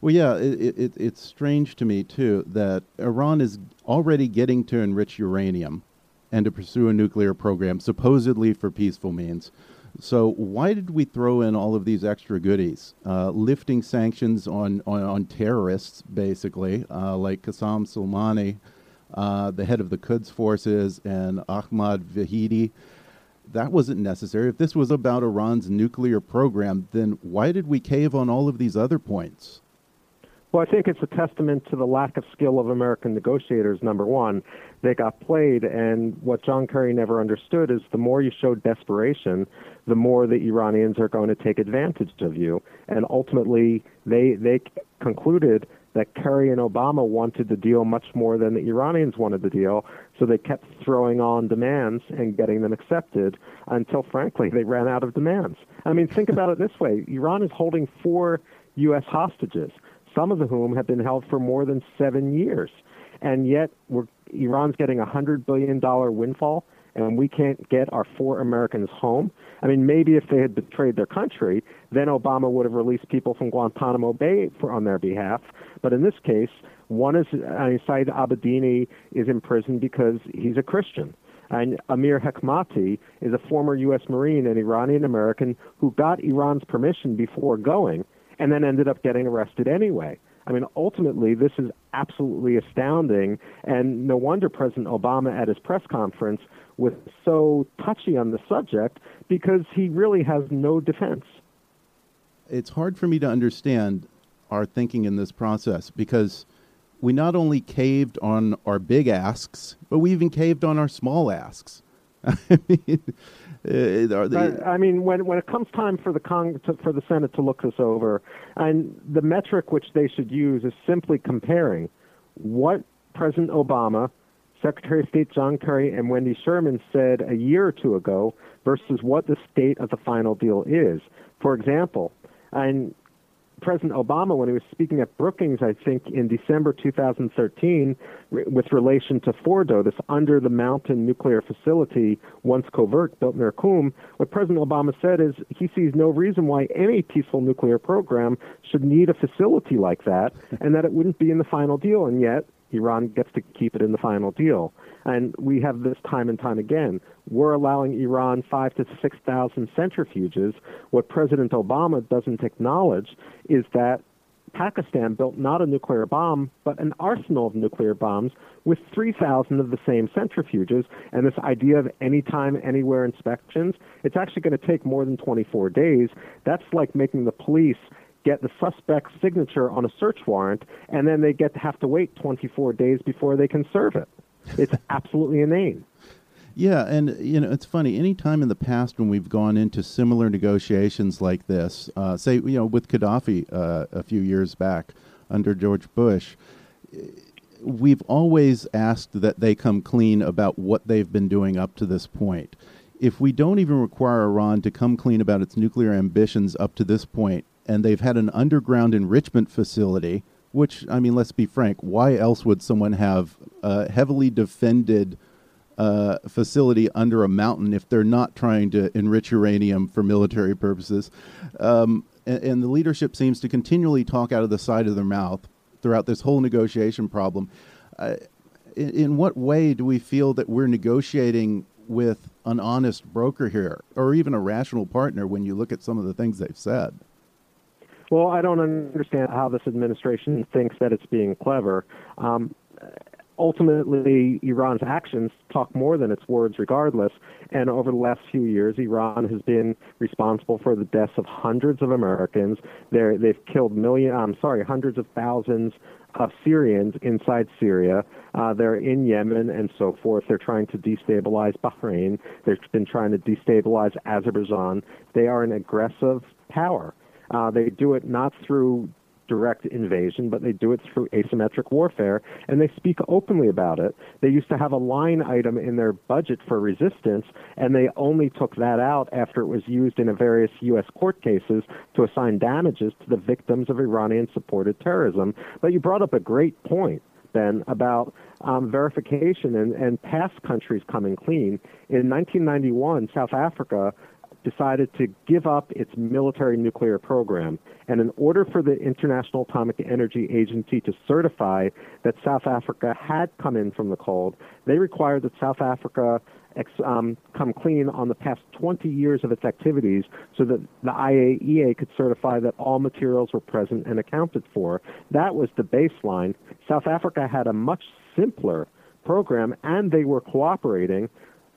Well, 0.00 0.14
yeah, 0.14 0.36
it, 0.36 0.78
it, 0.78 0.92
it's 0.96 1.20
strange 1.20 1.74
to 1.76 1.84
me 1.84 2.04
too 2.04 2.44
that 2.46 2.84
Iran 2.98 3.40
is 3.40 3.58
already 3.86 4.28
getting 4.28 4.64
to 4.64 4.80
enrich 4.80 5.18
uranium 5.18 5.82
and 6.30 6.44
to 6.44 6.52
pursue 6.52 6.88
a 6.88 6.92
nuclear 6.92 7.34
program, 7.34 7.80
supposedly 7.80 8.52
for 8.52 8.70
peaceful 8.70 9.12
means. 9.12 9.50
So 9.98 10.32
why 10.32 10.74
did 10.74 10.90
we 10.90 11.04
throw 11.04 11.40
in 11.40 11.56
all 11.56 11.74
of 11.74 11.84
these 11.84 12.04
extra 12.04 12.38
goodies, 12.38 12.94
uh, 13.04 13.30
lifting 13.30 13.82
sanctions 13.82 14.46
on, 14.46 14.82
on, 14.86 15.02
on 15.02 15.24
terrorists, 15.24 16.02
basically, 16.02 16.84
uh, 16.90 17.16
like 17.16 17.42
Qasem 17.42 17.86
Soleimani, 17.86 18.56
uh, 19.14 19.50
the 19.50 19.64
head 19.64 19.80
of 19.80 19.90
the 19.90 19.98
Quds 19.98 20.30
forces, 20.30 21.00
and 21.04 21.42
Ahmad 21.48 22.04
Vahidi? 22.04 22.70
That 23.52 23.72
wasn't 23.72 24.00
necessary. 24.00 24.48
If 24.48 24.58
this 24.58 24.76
was 24.76 24.90
about 24.90 25.24
Iran's 25.24 25.68
nuclear 25.68 26.20
program, 26.20 26.86
then 26.92 27.18
why 27.22 27.50
did 27.50 27.66
we 27.66 27.80
cave 27.80 28.14
on 28.14 28.30
all 28.30 28.48
of 28.48 28.58
these 28.58 28.76
other 28.76 28.98
points? 28.98 29.60
Well, 30.52 30.66
I 30.66 30.70
think 30.70 30.88
it's 30.88 30.98
a 31.00 31.16
testament 31.16 31.64
to 31.70 31.76
the 31.76 31.86
lack 31.86 32.16
of 32.16 32.24
skill 32.32 32.58
of 32.58 32.70
American 32.70 33.14
negotiators, 33.14 33.78
number 33.82 34.04
one. 34.04 34.42
They 34.82 34.94
got 34.94 35.20
played, 35.20 35.62
and 35.62 36.20
what 36.22 36.44
John 36.44 36.66
Kerry 36.66 36.92
never 36.92 37.20
understood 37.20 37.70
is 37.70 37.80
the 37.92 37.98
more 37.98 38.20
you 38.20 38.32
show 38.40 38.56
desperation, 38.56 39.46
the 39.90 39.94
more 39.94 40.26
the 40.26 40.36
Iranians 40.36 40.98
are 40.98 41.08
going 41.08 41.28
to 41.28 41.34
take 41.34 41.58
advantage 41.58 42.12
of 42.20 42.36
you. 42.36 42.62
And 42.88 43.04
ultimately, 43.10 43.84
they, 44.06 44.36
they 44.38 44.60
concluded 45.00 45.66
that 45.92 46.14
Kerry 46.14 46.50
and 46.50 46.58
Obama 46.58 47.06
wanted 47.06 47.48
the 47.48 47.56
deal 47.56 47.84
much 47.84 48.06
more 48.14 48.38
than 48.38 48.54
the 48.54 48.60
Iranians 48.60 49.16
wanted 49.18 49.42
the 49.42 49.50
deal, 49.50 49.84
so 50.18 50.24
they 50.24 50.38
kept 50.38 50.64
throwing 50.84 51.20
on 51.20 51.48
demands 51.48 52.04
and 52.10 52.36
getting 52.36 52.62
them 52.62 52.72
accepted 52.72 53.36
until, 53.66 54.04
frankly, 54.04 54.48
they 54.48 54.62
ran 54.62 54.86
out 54.86 55.02
of 55.02 55.12
demands. 55.14 55.58
I 55.84 55.92
mean, 55.92 56.06
think 56.06 56.28
about 56.28 56.48
it 56.50 56.58
this 56.58 56.78
way 56.78 57.04
Iran 57.08 57.42
is 57.42 57.50
holding 57.52 57.88
four 58.02 58.40
U.S. 58.76 59.02
hostages 59.06 59.72
some 60.14 60.32
of 60.32 60.38
whom 60.48 60.74
have 60.76 60.86
been 60.86 61.00
held 61.00 61.24
for 61.28 61.38
more 61.38 61.64
than 61.64 61.82
seven 61.96 62.36
years. 62.36 62.70
And 63.22 63.46
yet, 63.46 63.70
Iran's 64.32 64.76
getting 64.76 65.00
a 65.00 65.06
$100 65.06 65.44
billion 65.44 65.80
windfall, 66.16 66.64
and 66.94 67.16
we 67.16 67.28
can't 67.28 67.68
get 67.68 67.92
our 67.92 68.04
four 68.16 68.40
Americans 68.40 68.88
home. 68.92 69.30
I 69.62 69.66
mean, 69.66 69.86
maybe 69.86 70.16
if 70.16 70.24
they 70.30 70.38
had 70.38 70.54
betrayed 70.54 70.96
their 70.96 71.06
country, 71.06 71.62
then 71.92 72.06
Obama 72.06 72.50
would 72.50 72.66
have 72.66 72.72
released 72.72 73.08
people 73.08 73.34
from 73.34 73.50
Guantanamo 73.50 74.12
Bay 74.12 74.50
for, 74.60 74.72
on 74.72 74.84
their 74.84 74.98
behalf. 74.98 75.40
But 75.82 75.92
in 75.92 76.02
this 76.02 76.14
case, 76.24 76.50
one 76.88 77.16
is 77.16 77.26
I 77.32 77.68
mean, 77.68 77.80
Saeed 77.86 78.08
Abedini 78.08 78.88
is 79.12 79.28
in 79.28 79.40
prison 79.40 79.78
because 79.78 80.18
he's 80.34 80.56
a 80.56 80.62
Christian. 80.62 81.14
And 81.50 81.80
Amir 81.88 82.20
Hekmati 82.20 82.98
is 83.20 83.32
a 83.32 83.48
former 83.48 83.74
U.S. 83.74 84.02
Marine, 84.08 84.46
and 84.46 84.56
Iranian 84.56 85.04
American 85.04 85.56
who 85.78 85.92
got 85.92 86.22
Iran's 86.22 86.62
permission 86.68 87.16
before 87.16 87.56
going 87.56 88.04
and 88.38 88.52
then 88.52 88.64
ended 88.64 88.88
up 88.88 89.02
getting 89.02 89.26
arrested 89.26 89.68
anyway. 89.68 90.18
I 90.46 90.52
mean, 90.52 90.64
ultimately, 90.74 91.34
this 91.34 91.52
is 91.58 91.70
absolutely 91.92 92.56
astounding, 92.56 93.38
and 93.64 94.06
no 94.06 94.16
wonder 94.16 94.48
President 94.48 94.86
Obama 94.86 95.38
at 95.38 95.48
his 95.48 95.58
press 95.58 95.82
conference 95.90 96.40
was 96.80 96.94
so 97.24 97.66
touchy 97.84 98.16
on 98.16 98.30
the 98.30 98.38
subject 98.48 98.98
because 99.28 99.60
he 99.74 99.88
really 99.88 100.22
has 100.22 100.42
no 100.50 100.80
defense. 100.80 101.24
It's 102.48 102.70
hard 102.70 102.98
for 102.98 103.06
me 103.06 103.18
to 103.18 103.28
understand 103.28 104.08
our 104.50 104.64
thinking 104.64 105.04
in 105.04 105.16
this 105.16 105.30
process 105.30 105.90
because 105.90 106.46
we 107.00 107.12
not 107.12 107.36
only 107.36 107.60
caved 107.60 108.18
on 108.20 108.56
our 108.66 108.78
big 108.78 109.08
asks, 109.08 109.76
but 109.88 109.98
we 109.98 110.10
even 110.10 110.30
caved 110.30 110.64
on 110.64 110.78
our 110.78 110.88
small 110.88 111.30
asks. 111.30 111.82
I 112.24 112.36
mean, 112.68 113.02
uh, 113.64 114.28
they, 114.28 114.58
I 114.64 114.76
mean, 114.76 115.04
when 115.04 115.24
when 115.26 115.38
it 115.38 115.46
comes 115.46 115.66
time 115.74 115.98
for 115.98 116.12
the 116.12 116.20
Cong- 116.20 116.60
to, 116.66 116.74
for 116.82 116.92
the 116.92 117.02
Senate 117.08 117.32
to 117.34 117.42
look 117.42 117.62
this 117.62 117.74
over, 117.78 118.20
and 118.56 118.98
the 119.10 119.22
metric 119.22 119.72
which 119.72 119.86
they 119.94 120.08
should 120.08 120.30
use 120.30 120.64
is 120.64 120.72
simply 120.86 121.18
comparing 121.18 121.88
what 122.34 122.82
President 123.14 123.50
Obama, 123.50 124.10
Secretary 124.62 125.00
of 125.00 125.08
State 125.08 125.30
John 125.32 125.58
Kerry, 125.58 125.92
and 125.94 126.10
Wendy 126.10 126.36
Sherman 126.44 126.80
said 126.92 127.22
a 127.28 127.34
year 127.34 127.66
or 127.66 127.72
two 127.72 127.96
ago 127.96 128.34
versus 128.64 129.00
what 129.02 129.26
the 129.26 129.36
state 129.50 129.78
of 129.78 129.90
the 129.90 129.96
final 129.96 130.34
deal 130.34 130.64
is. 130.66 131.00
For 131.40 131.54
example, 131.54 132.12
and 132.52 132.94
President 133.60 133.92
Obama, 133.92 134.36
when 134.36 134.48
he 134.48 134.52
was 134.54 134.62
speaking 134.70 135.00
at 135.00 135.16
Brookings, 135.18 135.60
I 135.62 135.74
think 135.84 136.04
in 136.06 136.28
December 136.28 136.72
2013, 136.72 137.96
re- 138.30 138.44
with 138.46 138.72
relation 138.72 139.20
to 139.20 139.32
Fordo, 139.32 139.84
this 139.84 139.94
under 140.08 140.40
the 140.40 140.48
mountain 140.48 141.06
nuclear 141.06 141.42
facility, 141.42 142.18
once 142.42 142.66
covert, 142.74 143.18
built 143.20 143.36
near 143.36 143.52
Qum, 143.52 143.92
what 144.16 144.30
President 144.30 144.58
Obama 144.58 144.92
said 145.00 145.20
is 145.20 145.34
he 145.50 145.70
sees 145.74 145.92
no 145.94 146.08
reason 146.08 146.46
why 146.46 146.66
any 146.74 147.02
peaceful 147.02 147.40
nuclear 147.40 147.78
program 147.78 148.38
should 148.70 148.84
need 148.84 149.08
a 149.08 149.14
facility 149.14 149.76
like 149.76 150.04
that, 150.04 150.32
and 150.60 150.74
that 150.74 150.84
it 150.84 150.92
wouldn't 150.92 151.18
be 151.18 151.30
in 151.30 151.38
the 151.38 151.44
final 151.44 151.76
deal. 151.76 152.06
And 152.06 152.20
yet, 152.20 152.46
Iran 152.72 153.08
gets 153.08 153.30
to 153.34 153.40
keep 153.40 153.74
it 153.74 153.82
in 153.82 153.92
the 153.92 153.98
final 153.98 154.30
deal. 154.30 154.72
And 155.04 155.34
we 155.38 155.60
have 155.62 155.80
this 155.80 155.96
time 156.08 156.28
and 156.28 156.38
time 156.38 156.58
again. 156.58 157.00
We're 157.28 157.52
allowing 157.52 158.00
Iran 158.00 158.42
five 158.50 158.74
to 158.74 158.84
6,000 159.00 159.68
centrifuges. 159.76 160.54
What 160.90 161.08
President 161.08 161.52
Obama 161.52 162.06
doesn't 162.08 162.42
acknowledge 162.42 163.08
is 163.48 163.64
that 163.72 164.00
Pakistan 164.52 165.14
built 165.14 165.36
not 165.38 165.62
a 165.62 165.66
nuclear 165.66 166.06
bomb, 166.06 166.50
but 166.64 166.78
an 166.80 166.92
arsenal 166.98 167.46
of 167.46 167.54
nuclear 167.54 167.94
bombs 167.94 168.32
with 168.64 168.78
3,000 168.94 169.60
of 169.60 169.70
the 169.70 169.78
same 169.86 170.08
centrifuges. 170.08 170.84
And 171.12 171.26
this 171.26 171.38
idea 171.38 171.78
of 171.78 171.88
anytime, 172.00 172.60
anywhere 172.64 173.04
inspections, 173.04 173.74
it's 174.04 174.16
actually 174.16 174.42
going 174.42 174.58
to 174.58 174.66
take 174.66 174.84
more 174.84 175.04
than 175.04 175.16
24 175.16 175.70
days. 175.70 176.08
That's 176.44 176.64
like 176.72 176.94
making 176.94 177.24
the 177.24 177.32
police 177.32 177.76
get 178.24 178.42
the 178.42 178.50
suspect's 178.60 179.12
signature 179.22 179.70
on 179.70 179.84
a 179.84 179.88
search 179.98 180.18
warrant, 180.26 180.64
and 180.88 181.06
then 181.06 181.20
they 181.20 181.32
get 181.32 181.54
to 181.54 181.60
have 181.60 181.78
to 181.80 181.88
wait 181.88 182.14
24 182.16 182.72
days 182.74 183.00
before 183.04 183.36
they 183.36 183.48
can 183.48 183.64
serve 183.72 183.96
it. 183.96 184.08
It's 184.58 184.74
absolutely 184.90 185.40
inane. 185.40 185.84
Yeah, 186.54 186.86
and 186.86 187.16
you 187.20 187.40
know 187.40 187.50
it's 187.50 187.64
funny. 187.64 187.98
Any 187.98 188.14
time 188.14 188.42
in 188.42 188.48
the 188.48 188.56
past 188.56 188.98
when 188.98 189.08
we've 189.08 189.28
gone 189.28 189.56
into 189.56 189.82
similar 189.82 190.28
negotiations 190.28 191.20
like 191.20 191.46
this, 191.46 191.88
uh, 191.96 192.16
say 192.16 192.34
you 192.34 192.58
know 192.58 192.66
with 192.66 192.88
Gaddafi 192.88 193.50
uh, 193.52 193.86
a 193.92 194.02
few 194.02 194.20
years 194.20 194.54
back 194.54 194.92
under 195.30 195.54
George 195.54 195.92
Bush, 195.94 196.36
we've 197.62 198.02
always 198.02 198.66
asked 198.74 199.20
that 199.20 199.40
they 199.40 199.54
come 199.54 199.80
clean 199.80 200.22
about 200.22 200.58
what 200.58 200.86
they've 200.86 201.10
been 201.10 201.28
doing 201.28 201.56
up 201.56 201.76
to 201.76 201.86
this 201.86 202.06
point. 202.06 202.56
If 202.98 203.20
we 203.20 203.32
don't 203.32 203.58
even 203.58 203.80
require 203.80 204.24
Iran 204.24 204.60
to 204.62 204.70
come 204.70 204.96
clean 204.96 205.20
about 205.20 205.40
its 205.40 205.56
nuclear 205.56 205.92
ambitions 205.92 206.56
up 206.60 206.74
to 206.74 206.84
this 206.84 207.04
point, 207.04 207.44
and 207.70 207.84
they've 207.84 208.00
had 208.00 208.16
an 208.16 208.30
underground 208.30 208.94
enrichment 208.94 209.50
facility 209.50 210.22
which, 210.52 210.84
I 210.88 211.00
mean, 211.00 211.14
let's 211.14 211.32
be 211.32 211.46
frank, 211.46 211.78
why 211.80 212.16
else 212.16 212.44
would 212.44 212.62
someone 212.62 212.94
have 212.94 213.36
a 213.62 213.90
heavily 213.90 214.30
defended 214.30 215.16
uh, 215.78 216.18
facility 216.28 216.90
under 216.90 217.24
a 217.24 217.28
mountain 217.28 217.72
if 217.72 217.88
they're 217.88 218.04
not 218.04 218.34
trying 218.34 218.70
to 218.72 218.96
enrich 218.96 219.30
uranium 219.30 219.86
for 219.86 220.02
military 220.02 220.56
purposes? 220.56 221.10
Um, 221.58 222.04
and, 222.26 222.42
and, 222.42 222.62
the 222.62 222.68
leadership 222.68 223.16
seems 223.16 223.40
to 223.40 223.48
continually 223.48 224.04
talk 224.04 224.32
out 224.32 224.42
of 224.42 224.50
the 224.50 224.58
side 224.58 224.86
of 224.86 224.96
their 224.96 225.04
mouth 225.04 225.48
throughout 225.80 226.06
this 226.06 226.20
whole 226.22 226.40
negotiation 226.40 227.08
problem. 227.08 227.48
Uh, 227.98 228.16
in, 228.76 228.90
in 228.90 229.16
what 229.16 229.36
way 229.36 229.72
do 229.72 229.84
we 229.84 229.98
feel 229.98 230.34
that 230.34 230.48
we're 230.48 230.66
negotiating 230.66 231.64
with 231.86 232.28
an 232.44 232.60
honest 232.60 233.04
broker 233.04 233.48
here, 233.48 233.82
or 233.96 234.14
even 234.14 234.34
a 234.34 234.40
rational 234.40 234.86
partner 234.86 235.26
when 235.26 235.44
you 235.44 235.54
look 235.54 235.72
at 235.72 235.82
some 235.82 235.96
of 235.96 236.04
the 236.04 236.14
things 236.14 236.38
they've 236.38 236.58
said? 236.58 236.98
Well, 238.10 238.26
I 238.26 238.42
don't 238.42 238.58
understand 238.58 239.28
how 239.30 239.48
this 239.48 239.62
administration 239.68 240.44
thinks 240.52 240.74
that 240.80 240.92
it's 240.92 241.06
being 241.06 241.36
clever. 241.36 241.86
Um, 242.18 242.52
ultimately, 243.38 244.40
Iran's 244.42 244.80
actions 244.84 245.30
talk 245.52 245.72
more 245.76 245.96
than 245.96 246.10
its 246.10 246.26
words, 246.26 246.56
regardless. 246.58 247.12
And 247.52 247.70
over 247.70 247.92
the 247.92 247.96
last 247.96 248.20
few 248.32 248.42
years, 248.42 248.74
Iran 248.78 249.28
has 249.28 249.40
been 249.42 249.76
responsible 250.00 250.58
for 250.60 250.74
the 250.74 250.84
deaths 250.86 251.12
of 251.18 251.24
hundreds 251.24 251.82
of 251.82 251.92
Americans. 251.92 252.58
They're, 252.90 253.16
they've 253.16 253.38
killed 253.50 253.76
million, 253.76 254.12
I'm 254.12 254.36
sorry, 254.40 254.64
hundreds 254.64 254.98
of 254.98 255.06
thousands 255.14 255.72
of 256.16 256.30
Syrians 256.44 256.94
inside 257.02 257.46
Syria. 257.60 258.02
Uh, 258.34 258.52
they're 258.54 258.74
in 258.74 259.06
Yemen 259.06 259.50
and 259.50 259.70
so 259.78 259.96
forth. 260.02 260.24
They're 260.26 260.36
trying 260.36 260.66
to 260.68 260.78
destabilize 260.78 261.54
Bahrain. 261.62 262.18
They've 262.44 262.56
been 262.72 262.86
trying 262.86 263.12
to 263.12 263.18
destabilize 263.18 263.96
Azerbaijan. 264.04 264.82
They 265.14 265.28
are 265.28 265.44
an 265.44 265.52
aggressive 265.52 266.22
power. 266.48 266.92
Uh, 267.30 267.50
they 267.50 267.70
do 267.70 267.94
it 267.94 268.04
not 268.04 268.32
through 268.46 268.88
direct 269.30 269.64
invasion, 269.66 270.28
but 270.28 270.42
they 270.42 270.50
do 270.50 270.72
it 270.72 270.80
through 270.92 271.08
asymmetric 271.10 271.70
warfare, 271.70 272.20
and 272.48 272.60
they 272.60 272.68
speak 272.76 272.98
openly 273.06 273.46
about 273.48 273.78
it. 273.78 273.94
They 274.20 274.28
used 274.28 274.48
to 274.48 274.58
have 274.58 274.72
a 274.72 274.76
line 274.76 275.22
item 275.22 275.56
in 275.56 275.76
their 275.76 275.92
budget 275.92 276.40
for 276.48 276.58
resistance, 276.58 277.24
and 277.56 277.72
they 277.72 277.88
only 277.96 278.30
took 278.30 278.56
that 278.56 278.80
out 278.80 279.08
after 279.12 279.40
it 279.42 279.46
was 279.46 279.62
used 279.66 280.00
in 280.00 280.08
a 280.08 280.14
various 280.14 280.50
U.S. 280.62 280.84
court 280.98 281.22
cases 281.22 281.62
to 281.94 282.02
assign 282.02 282.38
damages 282.38 282.92
to 283.04 283.08
the 283.08 283.16
victims 283.16 283.70
of 283.70 283.78
Iranian 283.78 284.26
supported 284.34 284.78
terrorism. 284.80 285.32
But 285.62 285.72
you 285.72 285.78
brought 285.78 286.02
up 286.02 286.12
a 286.12 286.20
great 286.20 286.60
point. 286.64 287.00
Ben, 287.32 287.62
about 287.68 288.12
um, 288.40 288.72
verification 288.72 289.54
and, 289.54 289.72
and 289.74 290.02
past 290.02 290.34
countries 290.42 290.82
coming 290.90 291.14
clean. 291.14 291.60
In 291.88 292.10
1991, 292.10 293.08
South 293.14 293.32
Africa 293.32 293.92
decided 294.44 294.88
to 294.98 295.06
give 295.26 295.46
up 295.46 295.70
its 295.72 295.90
military 295.96 296.56
nuclear 296.56 296.98
program. 296.98 297.58
And 297.88 298.00
in 298.00 298.10
order 298.16 298.44
for 298.44 298.62
the 298.62 298.76
International 298.76 299.46
Atomic 299.48 299.80
Energy 299.80 300.28
Agency 300.32 300.80
to 300.82 300.92
certify 301.06 301.68
that 302.04 302.14
South 302.24 302.46
Africa 302.46 302.94
had 302.98 303.30
come 303.42 303.56
in 303.56 303.70
from 303.72 303.90
the 303.90 303.96
cold, 303.96 304.36
they 304.66 304.78
required 304.78 305.22
that 305.22 305.32
South 305.40 305.60
Africa 305.60 306.20
um, 306.84 307.16
come 307.36 307.52
clean 307.52 307.88
on 307.88 308.08
the 308.08 308.14
past 308.14 308.40
20 308.58 308.88
years 308.88 309.20
of 309.22 309.32
its 309.32 309.44
activities 309.44 310.04
so 310.36 310.44
that 310.44 310.60
the 310.82 310.90
IAEA 310.90 311.76
could 311.76 311.88
certify 311.96 312.40
that 312.40 312.54
all 312.58 312.78
materials 312.78 313.30
were 313.32 313.40
present 313.40 313.86
and 313.86 313.98
accounted 313.98 314.42
for. 314.52 314.82
That 315.10 315.34
was 315.34 315.48
the 315.56 315.62
baseline. 315.62 316.34
South 316.68 316.86
Africa 316.86 317.28
had 317.30 317.46
a 317.46 317.52
much 317.52 317.84
simpler 318.16 318.66
program 319.04 319.54
and 319.62 319.90
they 319.90 320.04
were 320.04 320.20
cooperating. 320.20 321.08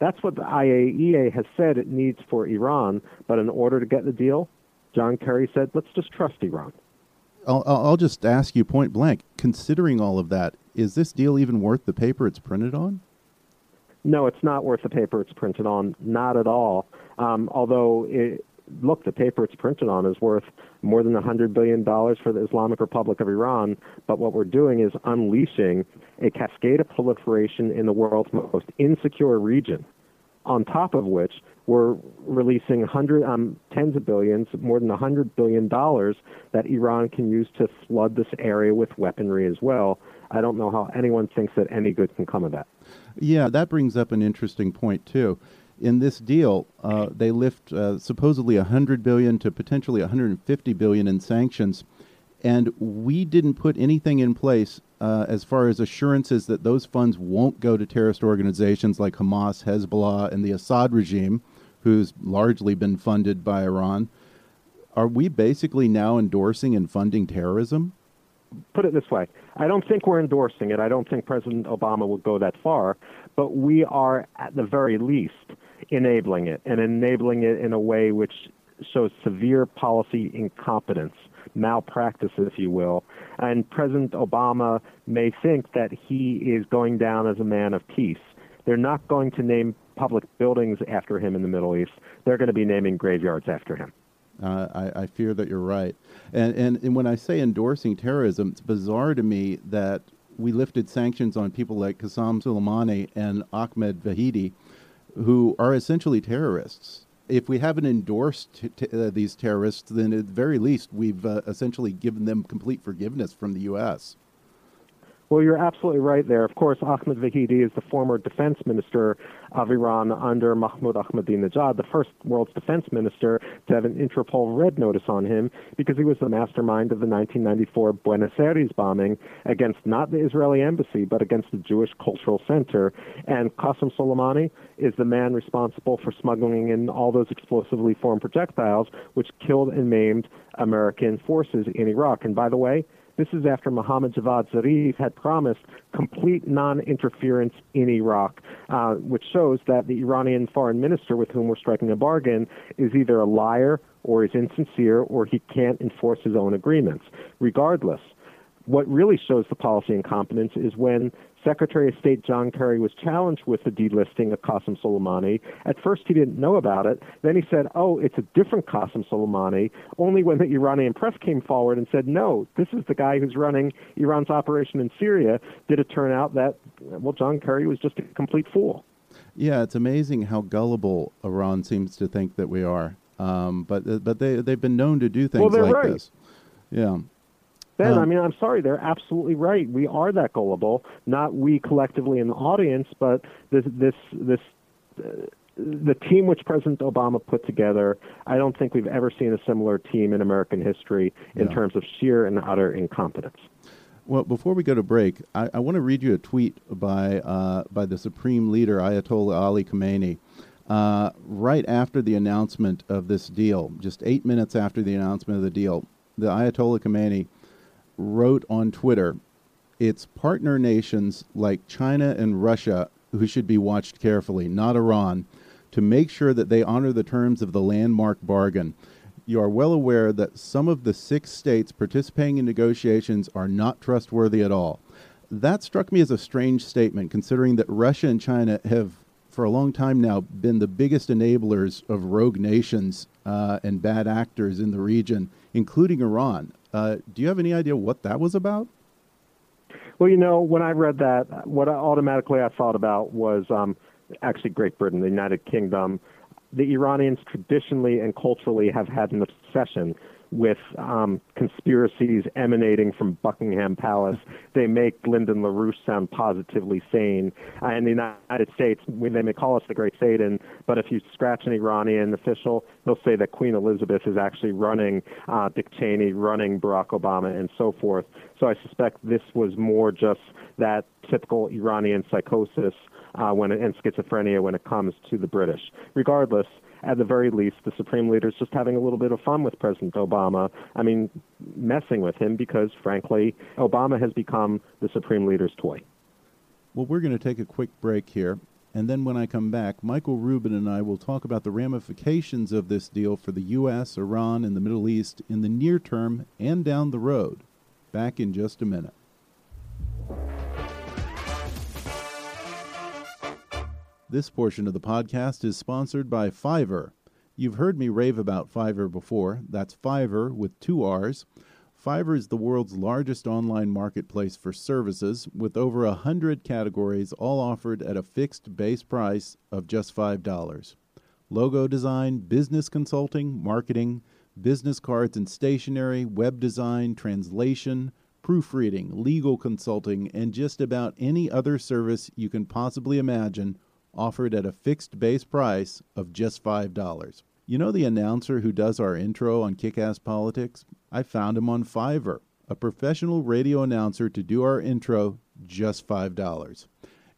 That's 0.04 0.22
what 0.22 0.36
the 0.36 0.42
IAEA 0.42 1.32
has 1.32 1.46
said 1.56 1.78
it 1.78 1.88
needs 1.88 2.20
for 2.30 2.46
Iran. 2.46 3.02
But 3.26 3.40
in 3.40 3.48
order 3.48 3.80
to 3.80 3.86
get 3.86 4.04
the 4.04 4.12
deal, 4.12 4.50
John 4.94 5.16
Kerry 5.16 5.50
said, 5.54 5.72
let's 5.74 5.88
just 5.96 6.12
trust 6.12 6.36
Iran. 6.42 6.74
I'll, 7.48 7.64
I'll 7.66 7.96
just 7.96 8.26
ask 8.26 8.54
you 8.54 8.66
point 8.66 8.92
blank 8.92 9.22
considering 9.38 10.02
all 10.02 10.20
of 10.20 10.28
that, 10.28 10.56
is 10.76 10.96
this 10.96 11.14
deal 11.14 11.40
even 11.40 11.62
worth 11.62 11.86
the 11.86 11.94
paper 11.94 12.28
it's 12.28 12.38
printed 12.38 12.76
on? 12.76 13.00
No, 14.04 14.28
it's 14.28 14.44
not 14.44 14.66
worth 14.66 14.82
the 14.82 14.90
paper 14.90 15.22
it's 15.22 15.32
printed 15.32 15.66
on. 15.66 15.96
Not 16.02 16.36
at 16.36 16.48
all. 16.48 16.86
Um, 17.18 17.48
although, 17.54 18.06
it, 18.10 18.46
look, 18.82 19.04
the 19.04 19.12
paper 19.12 19.44
it's 19.44 19.56
printed 19.56 19.90
on 19.90 20.06
is 20.06 20.20
worth 20.22 20.44
more 20.82 21.04
than 21.04 21.14
$100 21.14 21.54
billion 21.54 21.84
for 21.84 22.32
the 22.32 22.44
Islamic 22.44 22.80
Republic 22.80 23.20
of 23.20 23.28
Iran. 23.28 23.78
But 24.08 24.20
what 24.20 24.34
we're 24.34 24.44
doing 24.46 24.80
is 24.80 24.92
unleashing 25.06 25.86
a 26.22 26.30
cascade 26.32 26.80
of 26.80 26.90
proliferation 26.90 27.72
in 27.72 27.86
the 27.86 27.94
world's 27.94 28.32
most 28.34 28.66
insecure 28.78 29.40
region 29.40 29.86
on 30.46 30.66
top 30.66 30.94
of 30.94 31.06
which 31.06 31.34
we're 31.66 31.96
releasing 32.20 32.84
hundred, 32.84 33.24
um, 33.24 33.58
tens 33.74 33.96
of 33.96 34.06
billions, 34.06 34.48
more 34.60 34.80
than 34.80 34.90
$100 34.90 35.30
billion 35.36 35.70
that 35.70 36.66
Iran 36.66 37.08
can 37.08 37.32
use 37.32 37.48
to 37.58 37.68
flood 37.88 38.16
this 38.16 38.28
area 38.40 38.76
with 38.76 38.90
weaponry 38.98 39.48
as 39.48 39.56
well. 39.62 40.00
I 40.32 40.42
don't 40.42 40.58
know 40.58 40.70
how 40.70 40.90
anyone 40.96 41.30
thinks 41.34 41.54
that 41.56 41.68
any 41.72 41.92
good 41.92 42.14
can 42.16 42.26
come 42.26 42.44
of 42.44 42.52
that. 42.52 42.68
Yeah, 43.18 43.48
that 43.50 43.70
brings 43.70 43.96
up 43.96 44.12
an 44.12 44.22
interesting 44.22 44.74
point, 44.74 45.06
too. 45.06 45.40
In 45.80 46.00
this 46.00 46.20
deal, 46.20 46.68
uh, 46.84 47.10
they 47.16 47.32
lift 47.32 47.74
uh, 47.74 47.98
supposedly 47.98 48.58
100 48.58 49.04
billion 49.04 49.40
to 49.40 49.52
potentially 49.52 50.02
150 50.02 50.74
billion 50.74 51.08
in 51.08 51.20
sanctions, 51.20 51.84
and 52.44 52.74
we 52.80 53.26
didn't 53.26 53.56
put 53.56 53.78
anything 53.78 54.20
in 54.20 54.34
place 54.34 54.82
uh, 55.02 55.26
as 55.28 55.44
far 55.44 55.68
as 55.68 55.80
assurances 55.80 56.46
that 56.46 56.64
those 56.64 56.86
funds 56.86 57.18
won't 57.18 57.60
go 57.60 57.76
to 57.76 57.86
terrorist 57.86 58.24
organizations 58.24 59.00
like 59.00 59.16
Hamas, 59.16 59.66
Hezbollah, 59.66 60.32
and 60.32 60.46
the 60.46 60.52
Assad 60.52 60.94
regime, 60.94 61.42
who's 61.82 62.14
largely 62.22 62.76
been 62.76 62.98
funded 62.98 63.44
by 63.44 63.64
Iran. 63.64 64.10
Are 64.96 65.08
we 65.08 65.28
basically 65.28 65.88
now 65.88 66.18
endorsing 66.18 66.76
and 66.76 66.90
funding 66.90 67.28
terrorism? 67.28 67.94
Put 68.74 68.86
it 68.86 68.94
this 68.94 69.10
way 69.10 69.28
I 69.56 69.68
don't 69.68 69.88
think 69.88 70.08
we're 70.08 70.20
endorsing 70.20 70.72
it. 70.72 70.80
I 70.80 70.88
don't 70.88 71.10
think 71.10 71.26
President 71.26 71.66
Obama 71.66 72.08
would 72.08 72.24
go 72.24 72.40
that 72.40 72.56
far, 72.64 72.98
but 73.36 73.56
we 73.56 73.84
are, 73.86 74.28
at 74.38 74.56
the 74.56 74.64
very 74.64 74.98
least, 74.98 75.34
enabling 75.90 76.48
it 76.48 76.62
and 76.66 76.80
enabling 76.80 77.44
it 77.44 77.60
in 77.60 77.74
a 77.74 77.80
way 77.80 78.12
which 78.12 78.34
shows 78.94 79.12
severe 79.24 79.66
policy 79.66 80.32
incompetence 80.34 81.14
malpractice, 81.56 82.32
if 82.38 82.54
you 82.58 82.70
will. 82.70 83.04
And 83.40 83.70
President 83.70 84.12
Obama 84.12 84.80
may 85.08 85.32
think 85.42 85.72
that 85.74 85.92
he 85.92 86.38
is 86.38 86.66
going 86.70 86.98
down 86.98 87.28
as 87.28 87.40
a 87.40 87.44
man 87.44 87.74
of 87.74 87.88
peace. 87.88 88.18
They're 88.66 88.78
not 88.78 89.06
going 89.08 89.32
to 89.32 89.44
name 89.44 89.76
public 89.96 90.24
buildings 90.38 90.80
after 90.88 91.20
him 91.20 91.36
in 91.36 91.42
the 91.42 91.48
Middle 91.48 91.76
East. 91.76 91.92
They're 92.26 92.38
going 92.38 92.48
to 92.48 92.54
be 92.54 92.66
naming 92.66 92.98
graveyards 92.98 93.48
after 93.48 93.76
him. 93.76 93.94
Uh, 94.42 94.68
I, 94.74 95.02
I, 95.04 95.06
fear 95.06 95.36
that 95.36 95.48
you're 95.48 95.60
right. 95.60 95.96
And, 96.34 96.56
and, 96.56 96.84
and 96.84 96.96
when 96.96 97.06
I 97.06 97.14
say 97.14 97.40
endorsing 97.40 97.96
terrorism, 97.96 98.50
it's 98.50 98.62
bizarre 98.62 99.14
to 99.14 99.22
me 99.22 99.60
that 99.66 100.02
we 100.38 100.52
lifted 100.52 100.90
sanctions 100.90 101.38
on 101.38 101.52
people 101.52 101.78
like 101.78 101.98
Qasem 101.98 102.42
Soleimani 102.42 103.10
and 103.16 103.44
Ahmed 103.52 104.04
Vahidi, 104.04 104.54
who 105.16 105.56
are 105.60 105.74
essentially 105.74 106.22
terrorists 106.22 107.06
if 107.30 107.48
we 107.48 107.60
haven't 107.60 107.86
endorsed 107.86 108.54
t- 108.54 108.70
t- 108.70 108.88
uh, 108.94 109.10
these 109.10 109.36
terrorists, 109.36 109.90
then 109.90 110.14
at 110.14 110.28
the 110.28 110.34
very 110.34 110.60
least 110.60 110.90
we've 110.94 111.26
uh, 111.26 111.42
essentially 111.48 111.92
given 111.92 112.26
them 112.26 112.44
complete 112.44 112.84
forgiveness 112.84 113.34
from 113.34 113.54
the 113.54 113.62
U.S. 113.62 114.18
Well, 115.30 115.42
you're 115.42 115.58
absolutely 115.58 116.00
right 116.02 116.28
there. 116.28 116.44
Of 116.44 116.54
course, 116.56 116.78
Ahmed 116.82 117.18
Vahidi 117.18 117.66
is 117.66 117.72
the 117.76 117.82
former 117.90 118.18
defense 118.18 118.58
minister 118.66 119.18
of 119.54 119.72
Iran 119.72 120.12
under 120.12 120.54
Mahmoud 120.54 120.96
Ahmadinejad, 120.96 121.78
the 121.78 121.84
first 121.92 122.10
world's 122.24 122.54
defense 122.54 122.86
minister 122.92 123.40
to 123.68 123.74
have 123.74 123.86
an 123.86 123.96
Interpol 123.96 124.58
red 124.58 124.78
notice 124.78 125.04
on 125.08 125.26
him 125.26 125.50
because 125.78 125.98
he 125.98 126.04
was 126.04 126.18
the 126.20 126.30
mastermind 126.30 126.92
of 126.92 127.00
the 127.00 127.08
1994 127.08 127.94
Buenos 127.94 128.32
Aires 128.38 128.70
bombing 128.76 129.18
against 129.46 129.80
not 129.86 130.12
the 130.12 130.24
Israeli 130.24 130.62
embassy, 130.62 131.06
but 131.06 131.22
against 131.22 131.50
the 131.52 131.58
Jewish 131.58 131.90
Cultural 132.04 132.42
Center. 132.48 132.94
And 133.26 133.56
Qasem 133.56 133.92
Soleimani 133.98 134.52
is 134.78 134.94
the 134.98 135.06
man 135.06 135.34
responsible 135.34 136.00
for 136.04 136.14
smuggling 136.22 136.70
in 136.70 136.90
all 136.90 137.12
those 137.12 137.28
explosively 137.32 137.96
formed 138.02 138.22
projectiles, 138.22 138.88
which 139.14 139.30
killed 139.46 139.70
and 139.70 139.90
maimed 139.90 140.28
American 140.60 141.20
forces 141.26 141.66
in 141.74 141.88
Iraq. 141.88 142.26
And 142.26 142.36
by 142.36 142.50
the 142.50 142.58
way, 142.58 142.86
this 143.18 143.28
is 143.32 143.46
after 143.46 143.70
Mohammad 143.70 144.14
Javad 144.14 144.50
Zarif 144.52 144.96
had 144.98 145.16
promised 145.16 145.60
complete 145.96 146.48
non 146.48 146.80
interference 146.82 147.54
in 147.74 147.90
Iraq, 147.90 148.42
uh, 148.70 148.96
which 148.96 149.24
shows 149.32 149.60
that 149.68 149.88
the 149.88 150.00
Iranian 150.00 150.48
foreign 150.54 150.82
minister 150.82 151.16
with 151.16 151.30
whom 151.30 151.48
we're 151.48 151.56
striking 151.56 151.92
a 151.92 151.96
bargain 151.96 152.48
is 152.78 152.94
either 152.96 153.20
a 153.20 153.26
liar 153.26 153.80
or 154.04 154.26
is 154.26 154.32
insincere 154.34 155.00
or 155.02 155.26
he 155.26 155.40
can't 155.54 155.80
enforce 155.80 156.20
his 156.24 156.36
own 156.36 156.54
agreements. 156.54 157.06
Regardless, 157.40 158.02
what 158.66 158.88
really 158.88 159.20
shows 159.28 159.46
the 159.50 159.56
policy 159.56 159.94
incompetence 159.94 160.54
is 160.56 160.76
when 160.76 161.12
Secretary 161.44 161.88
of 161.90 161.96
State 162.00 162.24
John 162.24 162.52
Kerry 162.52 162.80
was 162.80 162.92
challenged 163.04 163.44
with 163.46 163.64
the 163.64 163.70
delisting 163.70 164.34
of 164.34 164.42
Qasem 164.42 164.80
Soleimani. 164.82 165.40
At 165.66 165.76
first, 165.84 166.04
he 166.08 166.14
didn't 166.14 166.40
know 166.40 166.56
about 166.56 166.86
it. 166.86 167.02
Then 167.22 167.36
he 167.36 167.44
said, 167.50 167.68
oh, 167.76 168.00
it's 168.00 168.18
a 168.18 168.24
different 168.34 168.66
Qasem 168.66 169.08
Soleimani. 169.10 169.72
Only 169.98 170.24
when 170.24 170.38
the 170.38 170.46
Iranian 170.46 170.94
press 170.94 171.14
came 171.20 171.42
forward 171.42 171.78
and 171.78 171.88
said, 171.92 172.08
no, 172.08 172.48
this 172.58 172.68
is 172.74 172.84
the 172.88 172.96
guy 172.96 173.20
who's 173.20 173.36
running 173.36 173.74
Iran's 173.96 174.30
operation 174.30 174.80
in 174.80 174.90
Syria, 175.00 175.40
did 175.68 175.80
it 175.80 175.90
turn 175.94 176.12
out 176.12 176.34
that, 176.36 176.56
well, 176.80 177.14
John 177.14 177.40
Kerry 177.40 177.68
was 177.68 177.80
just 177.80 178.00
a 178.00 178.02
complete 178.02 178.46
fool. 178.54 178.86
Yeah, 179.36 179.64
it's 179.64 179.76
amazing 179.76 180.24
how 180.24 180.42
gullible 180.42 181.12
Iran 181.24 181.64
seems 181.64 181.96
to 181.98 182.08
think 182.08 182.36
that 182.36 182.50
we 182.50 182.64
are. 182.64 182.96
Um, 183.20 183.64
but 183.64 184.04
but 184.04 184.18
they 184.18 184.38
they've 184.38 184.60
been 184.60 184.76
known 184.76 185.00
to 185.00 185.08
do 185.08 185.28
things 185.28 185.52
well, 185.52 185.66
like 185.66 185.74
right. 185.74 185.94
this. 185.94 186.12
Yeah. 186.72 186.98
Ben, 187.78 187.98
I 187.98 188.06
mean, 188.06 188.20
I'm 188.20 188.34
sorry, 188.40 188.62
they're 188.62 188.80
absolutely 188.80 189.36
right. 189.36 189.68
We 189.70 189.88
are 189.88 190.12
that 190.12 190.34
gullible. 190.34 190.86
Not 191.06 191.34
we 191.34 191.60
collectively 191.60 192.20
in 192.20 192.28
the 192.28 192.36
audience, 192.36 192.88
but 193.00 193.22
this 193.52 193.66
this 193.68 193.96
this. 194.12 194.40
Uh, 194.98 195.26
the 195.56 195.94
team 196.10 196.26
which 196.26 196.42
President 196.48 196.80
Obama 196.80 197.24
put 197.24 197.46
together, 197.46 198.00
I 198.26 198.38
don't 198.38 198.58
think 198.58 198.74
we've 198.74 198.88
ever 198.88 199.12
seen 199.12 199.34
a 199.34 199.38
similar 199.46 199.78
team 199.78 200.12
in 200.12 200.20
American 200.20 200.60
history 200.60 201.14
in 201.36 201.48
yeah. 201.48 201.54
terms 201.54 201.76
of 201.76 201.84
sheer 202.00 202.26
and 202.26 202.40
utter 202.40 202.74
incompetence. 202.74 203.38
Well, 204.06 204.24
before 204.24 204.54
we 204.54 204.64
go 204.64 204.74
to 204.74 204.84
break, 204.84 205.22
I, 205.36 205.50
I 205.54 205.60
want 205.60 205.76
to 205.76 205.82
read 205.82 206.02
you 206.02 206.14
a 206.14 206.18
tweet 206.18 206.58
by 206.70 207.20
uh, 207.20 207.66
by 207.72 207.86
the 207.86 207.98
supreme 207.98 208.52
leader 208.52 208.80
Ayatollah 208.80 209.36
Ali 209.36 209.64
Khamenei. 209.64 210.18
Uh, 210.68 211.12
right 211.26 211.66
after 211.68 212.02
the 212.02 212.16
announcement 212.16 212.84
of 212.90 213.08
this 213.08 213.28
deal, 213.28 213.72
just 213.80 214.02
eight 214.06 214.26
minutes 214.26 214.56
after 214.56 214.82
the 214.82 214.96
announcement 214.96 215.38
of 215.38 215.44
the 215.44 215.52
deal, 215.52 215.86
the 216.18 216.28
Ayatollah 216.28 216.80
Khamenei 216.80 217.28
wrote 217.98 218.46
on 218.50 218.72
Twitter, 218.72 219.18
it's 219.80 220.06
partner 220.06 220.58
nations 220.58 221.26
like 221.36 221.68
China 221.68 222.16
and 222.18 222.44
Russia 222.44 222.90
who 223.12 223.28
should 223.28 223.48
be 223.48 223.58
watched 223.58 224.00
carefully, 224.00 224.48
not 224.48 224.76
Iran, 224.76 225.26
to 225.72 225.82
make 225.82 226.10
sure 226.10 226.34
that 226.34 226.50
they 226.50 226.64
honor 226.64 226.94
the 226.94 227.04
terms 227.04 227.42
of 227.42 227.52
the 227.52 227.62
landmark 227.62 228.18
bargain. 228.22 228.74
You 229.26 229.42
are 229.42 229.50
well 229.50 229.72
aware 229.72 230.12
that 230.14 230.38
some 230.38 230.68
of 230.68 230.84
the 230.84 230.94
six 230.94 231.32
states 231.32 231.72
participating 231.72 232.38
in 232.38 232.46
negotiations 232.46 233.30
are 233.34 233.48
not 233.48 233.82
trustworthy 233.82 234.44
at 234.44 234.52
all. 234.52 234.80
That 235.32 235.64
struck 235.64 235.92
me 235.92 236.02
as 236.02 236.12
a 236.12 236.18
strange 236.18 236.66
statement, 236.66 237.10
considering 237.10 237.56
that 237.56 237.66
Russia 237.68 238.08
and 238.08 238.22
China 238.22 238.60
have, 238.66 239.03
for 239.34 239.44
a 239.44 239.50
long 239.50 239.74
time 239.74 240.00
now, 240.00 240.22
been 240.22 240.60
the 240.60 240.68
biggest 240.68 241.10
enablers 241.10 241.88
of 241.90 242.06
rogue 242.06 242.38
nations 242.38 243.08
uh, 243.26 243.60
and 243.64 243.82
bad 243.82 244.08
actors 244.08 244.60
in 244.60 244.72
the 244.72 244.80
region, 244.80 245.30
including 245.54 246.02
Iran. 246.02 246.54
Uh, 246.72 246.98
do 247.14 247.22
you 247.22 247.28
have 247.28 247.40
any 247.40 247.54
idea 247.54 247.76
what 247.76 248.04
that 248.04 248.20
was 248.20 248.36
about? 248.36 248.68
Well, 249.98 250.10
you 250.10 250.18
know, 250.18 250.40
when 250.42 250.62
I 250.62 250.72
read 250.72 251.00
that, 251.00 251.48
what 251.48 251.68
I 251.68 251.74
automatically 251.74 252.42
I 252.42 252.50
thought 252.50 252.76
about 252.76 253.14
was 253.14 253.46
um, 253.50 253.76
actually 254.22 254.52
Great 254.52 254.78
Britain, 254.78 255.00
the 255.00 255.08
United 255.08 255.44
Kingdom. 255.46 256.00
The 256.52 256.72
Iranians 256.74 257.20
traditionally 257.30 258.00
and 258.00 258.16
culturally 258.16 258.70
have 258.70 258.88
had 258.88 259.12
an 259.12 259.24
obsession 259.24 259.96
with 260.34 260.58
um, 260.78 261.22
conspiracies 261.36 262.24
emanating 262.36 262.92
from 262.92 263.18
Buckingham 263.22 263.76
Palace. 263.76 264.18
They 264.56 264.68
make 264.68 264.96
Lyndon 265.06 265.38
LaRouche 265.38 265.76
sound 265.86 266.10
positively 266.12 266.82
sane. 266.92 267.32
Uh, 267.62 267.76
in 267.76 267.84
the 267.84 267.92
United 267.92 268.50
States, 268.56 268.82
they 268.88 269.22
may 269.22 269.34
call 269.34 269.56
us 269.56 269.64
the 269.68 269.74
Great 269.74 269.94
Satan, 270.00 270.40
but 270.66 270.78
if 270.78 270.88
you 270.90 271.00
scratch 271.14 271.44
an 271.46 271.54
Iranian 271.54 272.14
official, 272.14 272.66
they'll 272.86 273.00
say 273.06 273.16
that 273.16 273.32
Queen 273.32 273.54
Elizabeth 273.54 274.02
is 274.06 274.18
actually 274.18 274.52
running 274.52 275.02
uh, 275.28 275.50
Dick 275.50 275.68
Cheney, 275.80 276.14
running 276.14 276.60
Barack 276.60 276.88
Obama, 276.88 277.38
and 277.38 277.50
so 277.58 277.76
forth. 277.80 278.06
So 278.40 278.48
I 278.48 278.56
suspect 278.64 278.98
this 279.04 279.22
was 279.34 279.54
more 279.58 279.92
just 279.92 280.20
that 280.58 280.86
typical 281.10 281.48
Iranian 281.48 282.04
psychosis 282.10 282.74
uh, 283.16 283.32
when 283.32 283.52
it, 283.52 283.62
and 283.62 283.76
schizophrenia 283.78 284.42
when 284.42 284.56
it 284.56 284.64
comes 284.64 284.94
to 285.10 285.18
the 285.18 285.28
British. 285.28 285.62
Regardless, 285.94 286.48
at 286.84 286.98
the 286.98 287.04
very 287.04 287.32
least, 287.32 287.56
the 287.66 287.72
Supreme 287.78 288.10
Leader 288.10 288.28
is 288.30 288.36
just 288.38 288.54
having 288.54 288.76
a 288.76 288.80
little 288.80 289.00
bit 289.00 289.12
of 289.12 289.20
fun 289.22 289.44
with 289.44 289.58
President 289.60 289.94
Obama. 289.96 290.50
I 290.76 290.84
mean, 290.84 291.10
messing 291.56 292.02
with 292.02 292.16
him 292.16 292.36
because, 292.36 292.70
frankly, 292.82 293.36
Obama 293.58 294.00
has 294.02 294.12
become 294.14 294.62
the 294.82 294.90
Supreme 294.94 295.26
Leader's 295.26 295.54
toy. 295.58 295.82
Well, 296.74 296.86
we're 296.86 297.00
going 297.00 297.18
to 297.18 297.24
take 297.24 297.40
a 297.40 297.46
quick 297.46 297.70
break 297.82 298.10
here. 298.10 298.40
And 298.74 298.90
then 298.90 299.06
when 299.06 299.16
I 299.16 299.28
come 299.28 299.52
back, 299.52 299.84
Michael 299.84 300.18
Rubin 300.18 300.54
and 300.54 300.68
I 300.68 300.82
will 300.82 300.98
talk 300.98 301.24
about 301.26 301.44
the 301.44 301.52
ramifications 301.52 302.52
of 302.52 302.70
this 302.70 302.90
deal 302.90 303.16
for 303.16 303.32
the 303.32 303.42
U.S., 303.42 303.98
Iran, 303.98 304.44
and 304.44 304.56
the 304.56 304.62
Middle 304.62 304.90
East 304.90 305.22
in 305.30 305.42
the 305.42 305.50
near 305.50 305.78
term 305.78 306.26
and 306.40 306.66
down 306.66 306.90
the 306.90 307.00
road. 307.00 307.44
Back 307.92 308.20
in 308.20 308.34
just 308.34 308.64
a 308.64 308.66
minute. 308.66 308.94
This 314.14 314.30
portion 314.30 314.68
of 314.68 314.74
the 314.74 314.80
podcast 314.80 315.44
is 315.44 315.58
sponsored 315.58 316.08
by 316.08 316.30
Fiverr. 316.30 316.92
You've 317.36 317.56
heard 317.56 317.80
me 317.80 317.90
rave 317.90 318.20
about 318.20 318.54
Fiverr 318.54 318.92
before. 318.92 319.42
That's 319.50 319.76
Fiverr 319.76 320.32
with 320.32 320.60
two 320.60 320.84
R's. 320.84 321.26
Fiverr 321.84 322.16
is 322.16 322.28
the 322.28 322.38
world's 322.38 322.78
largest 322.78 323.26
online 323.26 323.72
marketplace 323.72 324.36
for 324.36 324.54
services 324.54 325.28
with 325.36 325.58
over 325.58 325.84
a 325.84 325.96
hundred 325.96 326.44
categories, 326.44 327.12
all 327.14 327.40
offered 327.40 327.82
at 327.82 327.98
a 327.98 328.04
fixed 328.04 328.56
base 328.56 328.84
price 328.84 329.36
of 329.52 329.66
just 329.66 329.96
$5. 329.96 330.76
Logo 331.32 331.68
design, 331.68 332.20
business 332.20 332.70
consulting, 332.70 333.44
marketing, 333.44 334.04
business 334.40 334.80
cards 334.80 335.18
and 335.18 335.28
stationery, 335.28 336.06
web 336.06 336.40
design, 336.40 336.94
translation, 336.94 337.92
proofreading, 338.22 338.92
legal 338.94 339.40
consulting, 339.40 340.12
and 340.14 340.36
just 340.36 340.62
about 340.62 340.94
any 341.00 341.32
other 341.32 341.58
service 341.58 342.12
you 342.16 342.30
can 342.30 342.46
possibly 342.46 343.00
imagine 343.00 343.58
offered 343.94 344.34
at 344.34 344.46
a 344.46 344.52
fixed 344.52 345.00
base 345.00 345.24
price 345.24 345.82
of 345.96 346.14
just 346.14 346.44
$5. 346.44 347.24
You 347.46 347.58
know 347.58 347.72
the 347.72 347.86
announcer 347.86 348.40
who 348.40 348.52
does 348.52 348.80
our 348.80 348.96
intro 348.96 349.42
on 349.42 349.56
Kickass 349.56 350.02
Politics? 350.04 350.66
I 350.92 351.04
found 351.04 351.38
him 351.38 351.50
on 351.50 351.64
Fiverr, 351.64 352.20
a 352.48 352.56
professional 352.56 353.22
radio 353.24 353.64
announcer 353.64 354.10
to 354.10 354.24
do 354.24 354.44
our 354.44 354.62
intro 354.62 355.20
just 355.46 355.88
$5. 355.88 356.68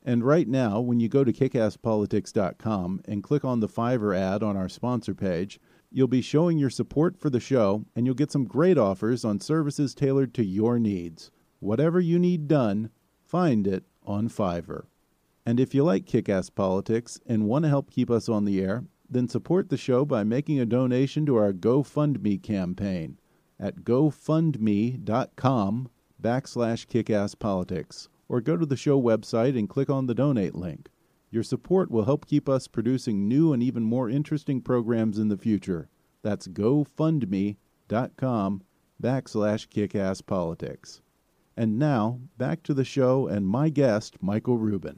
And 0.04 0.24
right 0.24 0.48
now, 0.48 0.80
when 0.80 1.00
you 1.00 1.10
go 1.10 1.24
to 1.24 1.34
kickasspolitics.com 1.34 3.02
and 3.06 3.24
click 3.24 3.44
on 3.44 3.60
the 3.60 3.68
Fiverr 3.68 4.16
ad 4.16 4.44
on 4.44 4.56
our 4.56 4.70
sponsor 4.70 5.16
page, 5.16 5.60
you'll 5.92 6.08
be 6.08 6.22
showing 6.22 6.58
your 6.58 6.70
support 6.70 7.18
for 7.18 7.30
the 7.30 7.40
show 7.40 7.86
and 7.96 8.06
you'll 8.06 8.16
get 8.16 8.32
some 8.32 8.46
great 8.46 8.78
offers 8.78 9.26
on 9.26 9.40
services 9.40 9.96
tailored 9.96 10.34
to 10.36 10.46
your 10.46 10.78
needs. 10.78 11.32
Whatever 11.60 12.00
you 12.00 12.20
need 12.20 12.48
done, 12.48 12.92
find 13.24 13.66
it 13.66 13.84
on 14.06 14.30
Fiverr. 14.30 14.86
And 15.46 15.60
if 15.60 15.76
you 15.76 15.84
like 15.84 16.06
kick 16.06 16.28
ass 16.28 16.50
politics 16.50 17.20
and 17.26 17.48
want 17.48 17.64
to 17.64 17.70
help 17.70 17.92
keep 17.92 18.10
us 18.10 18.28
on 18.28 18.46
the 18.46 18.62
air, 18.62 18.86
then 19.10 19.28
support 19.28 19.70
the 19.70 19.78
show 19.78 20.06
by 20.06 20.24
making 20.24 20.60
a 20.60 20.66
donation 20.66 21.26
to 21.28 21.36
our 21.36 21.54
GoFundMe 21.54 22.42
campaign 22.42 23.20
at 23.60 23.84
gofundme.com 23.84 25.90
backslash 26.22 26.88
kickasspolitics 26.88 28.08
or 28.28 28.42
go 28.42 28.58
to 28.58 28.66
the 28.66 28.76
show 28.76 29.00
website 29.00 29.58
and 29.58 29.70
click 29.70 29.90
on 29.90 30.08
the 30.08 30.16
donate 30.16 30.56
link. 30.56 30.90
Your 31.30 31.44
support 31.44 31.92
will 31.92 32.06
help 32.06 32.26
keep 32.26 32.50
us 32.50 32.68
producing 32.68 33.28
new 33.28 33.54
and 33.54 33.62
even 33.62 33.84
more 33.84 34.10
interesting 34.10 34.62
programs 34.62 35.20
in 35.20 35.28
the 35.28 35.38
future. 35.38 35.90
That's 36.24 36.48
gofundme.com 36.48 38.64
backslash 39.02 39.68
kickasspolitics. 39.68 41.02
And 41.58 41.80
now, 41.80 42.20
back 42.38 42.64
to 42.64 42.74
the 42.74 42.84
show 42.84 43.28
and 43.28 43.48
my 43.48 43.70
guest, 43.70 44.18
Michael 44.22 44.58
Rubin. 44.58 44.98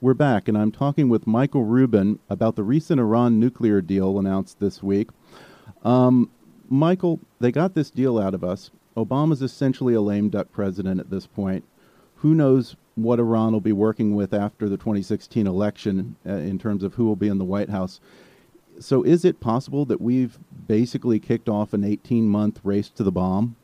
We're 0.00 0.14
back, 0.14 0.48
and 0.48 0.58
I'm 0.58 0.72
talking 0.72 1.08
with 1.08 1.28
Michael 1.28 1.62
Rubin 1.62 2.18
about 2.28 2.56
the 2.56 2.64
recent 2.64 2.98
Iran 2.98 3.38
nuclear 3.38 3.80
deal 3.80 4.18
announced 4.18 4.58
this 4.58 4.82
week. 4.82 5.10
Um, 5.84 6.30
Michael, 6.68 7.20
they 7.38 7.52
got 7.52 7.74
this 7.74 7.92
deal 7.92 8.18
out 8.18 8.34
of 8.34 8.42
us. 8.42 8.72
Obama's 8.96 9.40
essentially 9.40 9.94
a 9.94 10.00
lame 10.00 10.30
duck 10.30 10.50
president 10.50 10.98
at 10.98 11.10
this 11.10 11.28
point. 11.28 11.64
Who 12.16 12.34
knows 12.34 12.74
what 12.96 13.20
Iran 13.20 13.52
will 13.52 13.60
be 13.60 13.70
working 13.70 14.16
with 14.16 14.34
after 14.34 14.68
the 14.68 14.76
2016 14.76 15.46
election 15.46 16.16
uh, 16.26 16.32
in 16.32 16.58
terms 16.58 16.82
of 16.82 16.94
who 16.94 17.04
will 17.04 17.14
be 17.14 17.28
in 17.28 17.38
the 17.38 17.44
White 17.44 17.70
House? 17.70 18.00
So, 18.80 19.04
is 19.04 19.24
it 19.24 19.38
possible 19.38 19.84
that 19.84 20.00
we've 20.00 20.40
basically 20.66 21.20
kicked 21.20 21.48
off 21.48 21.72
an 21.72 21.84
18 21.84 22.26
month 22.26 22.58
race 22.64 22.88
to 22.90 23.04
the 23.04 23.12
bomb? 23.12 23.54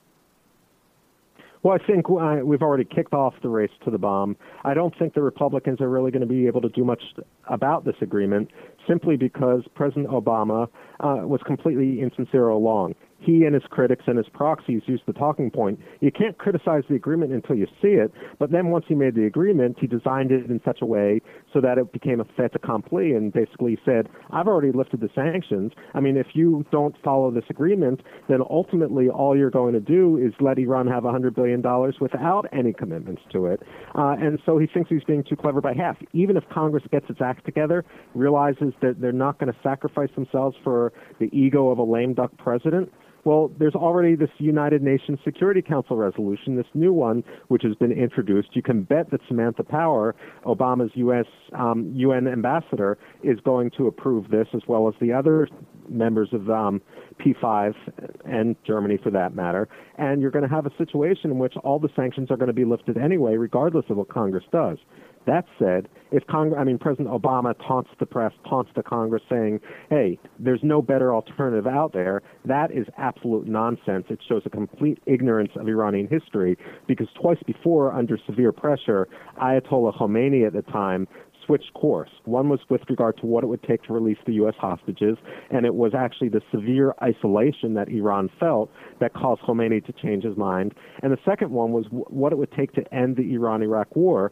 Well, 1.62 1.76
I 1.80 1.84
think 1.84 2.06
uh, 2.08 2.44
we've 2.44 2.62
already 2.62 2.84
kicked 2.84 3.12
off 3.12 3.34
the 3.42 3.48
race 3.48 3.70
to 3.84 3.90
the 3.90 3.98
bomb. 3.98 4.36
I 4.64 4.74
don't 4.74 4.96
think 4.98 5.14
the 5.14 5.22
Republicans 5.22 5.80
are 5.80 5.88
really 5.88 6.10
going 6.10 6.20
to 6.20 6.26
be 6.26 6.46
able 6.46 6.60
to 6.60 6.68
do 6.68 6.84
much 6.84 7.02
about 7.48 7.84
this 7.84 7.96
agreement 8.00 8.50
simply 8.86 9.16
because 9.16 9.62
President 9.74 10.08
Obama 10.08 10.68
uh, 11.00 11.26
was 11.26 11.40
completely 11.46 12.00
insincere 12.00 12.48
all 12.50 12.58
along 12.58 12.94
he 13.18 13.44
and 13.44 13.54
his 13.54 13.64
critics 13.70 14.04
and 14.06 14.16
his 14.16 14.28
proxies 14.32 14.82
used 14.86 15.02
the 15.06 15.12
talking 15.12 15.50
point 15.50 15.78
you 16.00 16.10
can't 16.10 16.38
criticize 16.38 16.84
the 16.88 16.94
agreement 16.94 17.32
until 17.32 17.56
you 17.56 17.66
see 17.82 17.88
it. 17.88 18.12
But 18.38 18.50
then 18.50 18.68
once 18.68 18.84
he 18.88 18.94
made 18.94 19.14
the 19.14 19.26
agreement, 19.26 19.76
he 19.80 19.86
designed 19.86 20.30
it 20.30 20.48
in 20.48 20.60
such 20.64 20.78
a 20.82 20.86
way 20.86 21.20
so 21.52 21.60
that 21.60 21.78
it 21.78 21.92
became 21.92 22.20
a 22.20 22.24
fait 22.36 22.54
accompli 22.54 23.12
and 23.12 23.32
basically 23.32 23.78
said, 23.84 24.08
I've 24.30 24.46
already 24.46 24.72
lifted 24.72 25.00
the 25.00 25.10
sanctions. 25.14 25.72
I 25.94 26.00
mean, 26.00 26.16
if 26.16 26.28
you 26.34 26.64
don't 26.70 26.94
follow 27.02 27.30
this 27.30 27.44
agreement, 27.50 28.00
then 28.28 28.40
ultimately 28.48 29.08
all 29.08 29.36
you're 29.36 29.50
going 29.50 29.74
to 29.74 29.80
do 29.80 30.16
is 30.18 30.32
let 30.40 30.58
Iran 30.58 30.86
have 30.86 31.02
$100 31.02 31.34
billion 31.34 31.62
without 32.00 32.46
any 32.52 32.72
commitments 32.72 33.22
to 33.32 33.46
it. 33.46 33.62
Uh, 33.94 34.16
and 34.20 34.38
so 34.46 34.58
he 34.58 34.66
thinks 34.66 34.90
he's 34.90 35.04
being 35.04 35.24
too 35.24 35.36
clever 35.36 35.60
by 35.60 35.74
half. 35.74 35.96
Even 36.12 36.36
if 36.36 36.44
Congress 36.52 36.84
gets 36.90 37.06
its 37.08 37.20
act 37.20 37.44
together, 37.44 37.84
realizes 38.14 38.72
that 38.82 39.00
they're 39.00 39.12
not 39.12 39.38
going 39.38 39.52
to 39.52 39.58
sacrifice 39.62 40.10
themselves 40.14 40.56
for 40.62 40.92
the 41.18 41.26
ego 41.36 41.70
of 41.70 41.78
a 41.78 41.82
lame 41.82 42.14
duck 42.14 42.30
president, 42.38 42.90
well, 43.28 43.52
there's 43.58 43.74
already 43.74 44.14
this 44.14 44.30
United 44.38 44.82
Nations 44.82 45.18
Security 45.22 45.60
Council 45.60 45.98
resolution, 45.98 46.56
this 46.56 46.64
new 46.72 46.94
one, 46.94 47.22
which 47.48 47.62
has 47.62 47.74
been 47.74 47.92
introduced. 47.92 48.56
You 48.56 48.62
can 48.62 48.84
bet 48.84 49.10
that 49.10 49.20
Samantha 49.28 49.62
Power, 49.64 50.16
Obama's 50.46 50.90
U.S. 50.94 51.26
Um, 51.52 51.92
UN 51.94 52.26
ambassador, 52.26 52.96
is 53.22 53.38
going 53.40 53.70
to 53.76 53.86
approve 53.86 54.30
this, 54.30 54.46
as 54.54 54.62
well 54.66 54.88
as 54.88 54.94
the 54.98 55.12
other 55.12 55.46
members 55.90 56.30
of 56.32 56.48
um, 56.48 56.80
P5 57.20 57.74
and 58.24 58.56
Germany, 58.66 58.98
for 59.02 59.10
that 59.10 59.34
matter. 59.34 59.68
And 59.98 60.22
you're 60.22 60.30
going 60.30 60.48
to 60.48 60.54
have 60.54 60.64
a 60.64 60.74
situation 60.78 61.30
in 61.30 61.38
which 61.38 61.52
all 61.62 61.78
the 61.78 61.90
sanctions 61.94 62.30
are 62.30 62.38
going 62.38 62.46
to 62.46 62.54
be 62.54 62.64
lifted 62.64 62.96
anyway, 62.96 63.36
regardless 63.36 63.84
of 63.90 63.98
what 63.98 64.08
Congress 64.08 64.44
does. 64.50 64.78
That 65.26 65.44
said, 65.58 65.88
if 66.10 66.26
Congress, 66.26 66.58
I 66.58 66.64
mean, 66.64 66.78
President 66.78 67.08
Obama 67.08 67.54
taunts 67.66 67.90
the 68.00 68.06
press, 68.06 68.32
taunts 68.48 68.70
the 68.74 68.82
Congress, 68.82 69.22
saying, 69.28 69.60
"Hey, 69.90 70.18
there's 70.38 70.62
no 70.62 70.80
better 70.80 71.14
alternative 71.14 71.66
out 71.66 71.92
there," 71.92 72.22
that 72.46 72.70
is 72.70 72.86
absolute 72.96 73.46
nonsense. 73.46 74.06
It 74.08 74.20
shows 74.26 74.42
a 74.46 74.50
complete 74.50 74.98
ignorance 75.06 75.52
of 75.56 75.68
Iranian 75.68 76.06
history 76.06 76.56
because 76.86 77.08
twice 77.20 77.42
before, 77.44 77.92
under 77.92 78.16
severe 78.16 78.52
pressure, 78.52 79.06
Ayatollah 79.40 79.96
Khomeini 79.98 80.46
at 80.46 80.54
the 80.54 80.62
time 80.62 81.06
switched 81.48 81.72
course. 81.72 82.10
One 82.26 82.50
was 82.50 82.60
with 82.68 82.82
regard 82.90 83.16
to 83.18 83.26
what 83.26 83.42
it 83.42 83.46
would 83.46 83.62
take 83.62 83.82
to 83.84 83.92
release 83.92 84.18
the 84.26 84.34
U.S. 84.34 84.54
hostages, 84.58 85.16
and 85.50 85.64
it 85.64 85.74
was 85.74 85.92
actually 85.96 86.28
the 86.28 86.42
severe 86.52 86.94
isolation 87.02 87.72
that 87.74 87.88
Iran 87.88 88.28
felt 88.38 88.70
that 89.00 89.14
caused 89.14 89.40
Khomeini 89.42 89.84
to 89.86 89.92
change 89.92 90.24
his 90.24 90.36
mind. 90.36 90.74
And 91.02 91.10
the 91.10 91.18
second 91.24 91.50
one 91.50 91.72
was 91.72 91.86
w- 91.86 92.04
what 92.08 92.32
it 92.32 92.36
would 92.36 92.52
take 92.52 92.72
to 92.74 92.94
end 92.94 93.16
the 93.16 93.34
Iran-Iraq 93.34 93.96
war. 93.96 94.30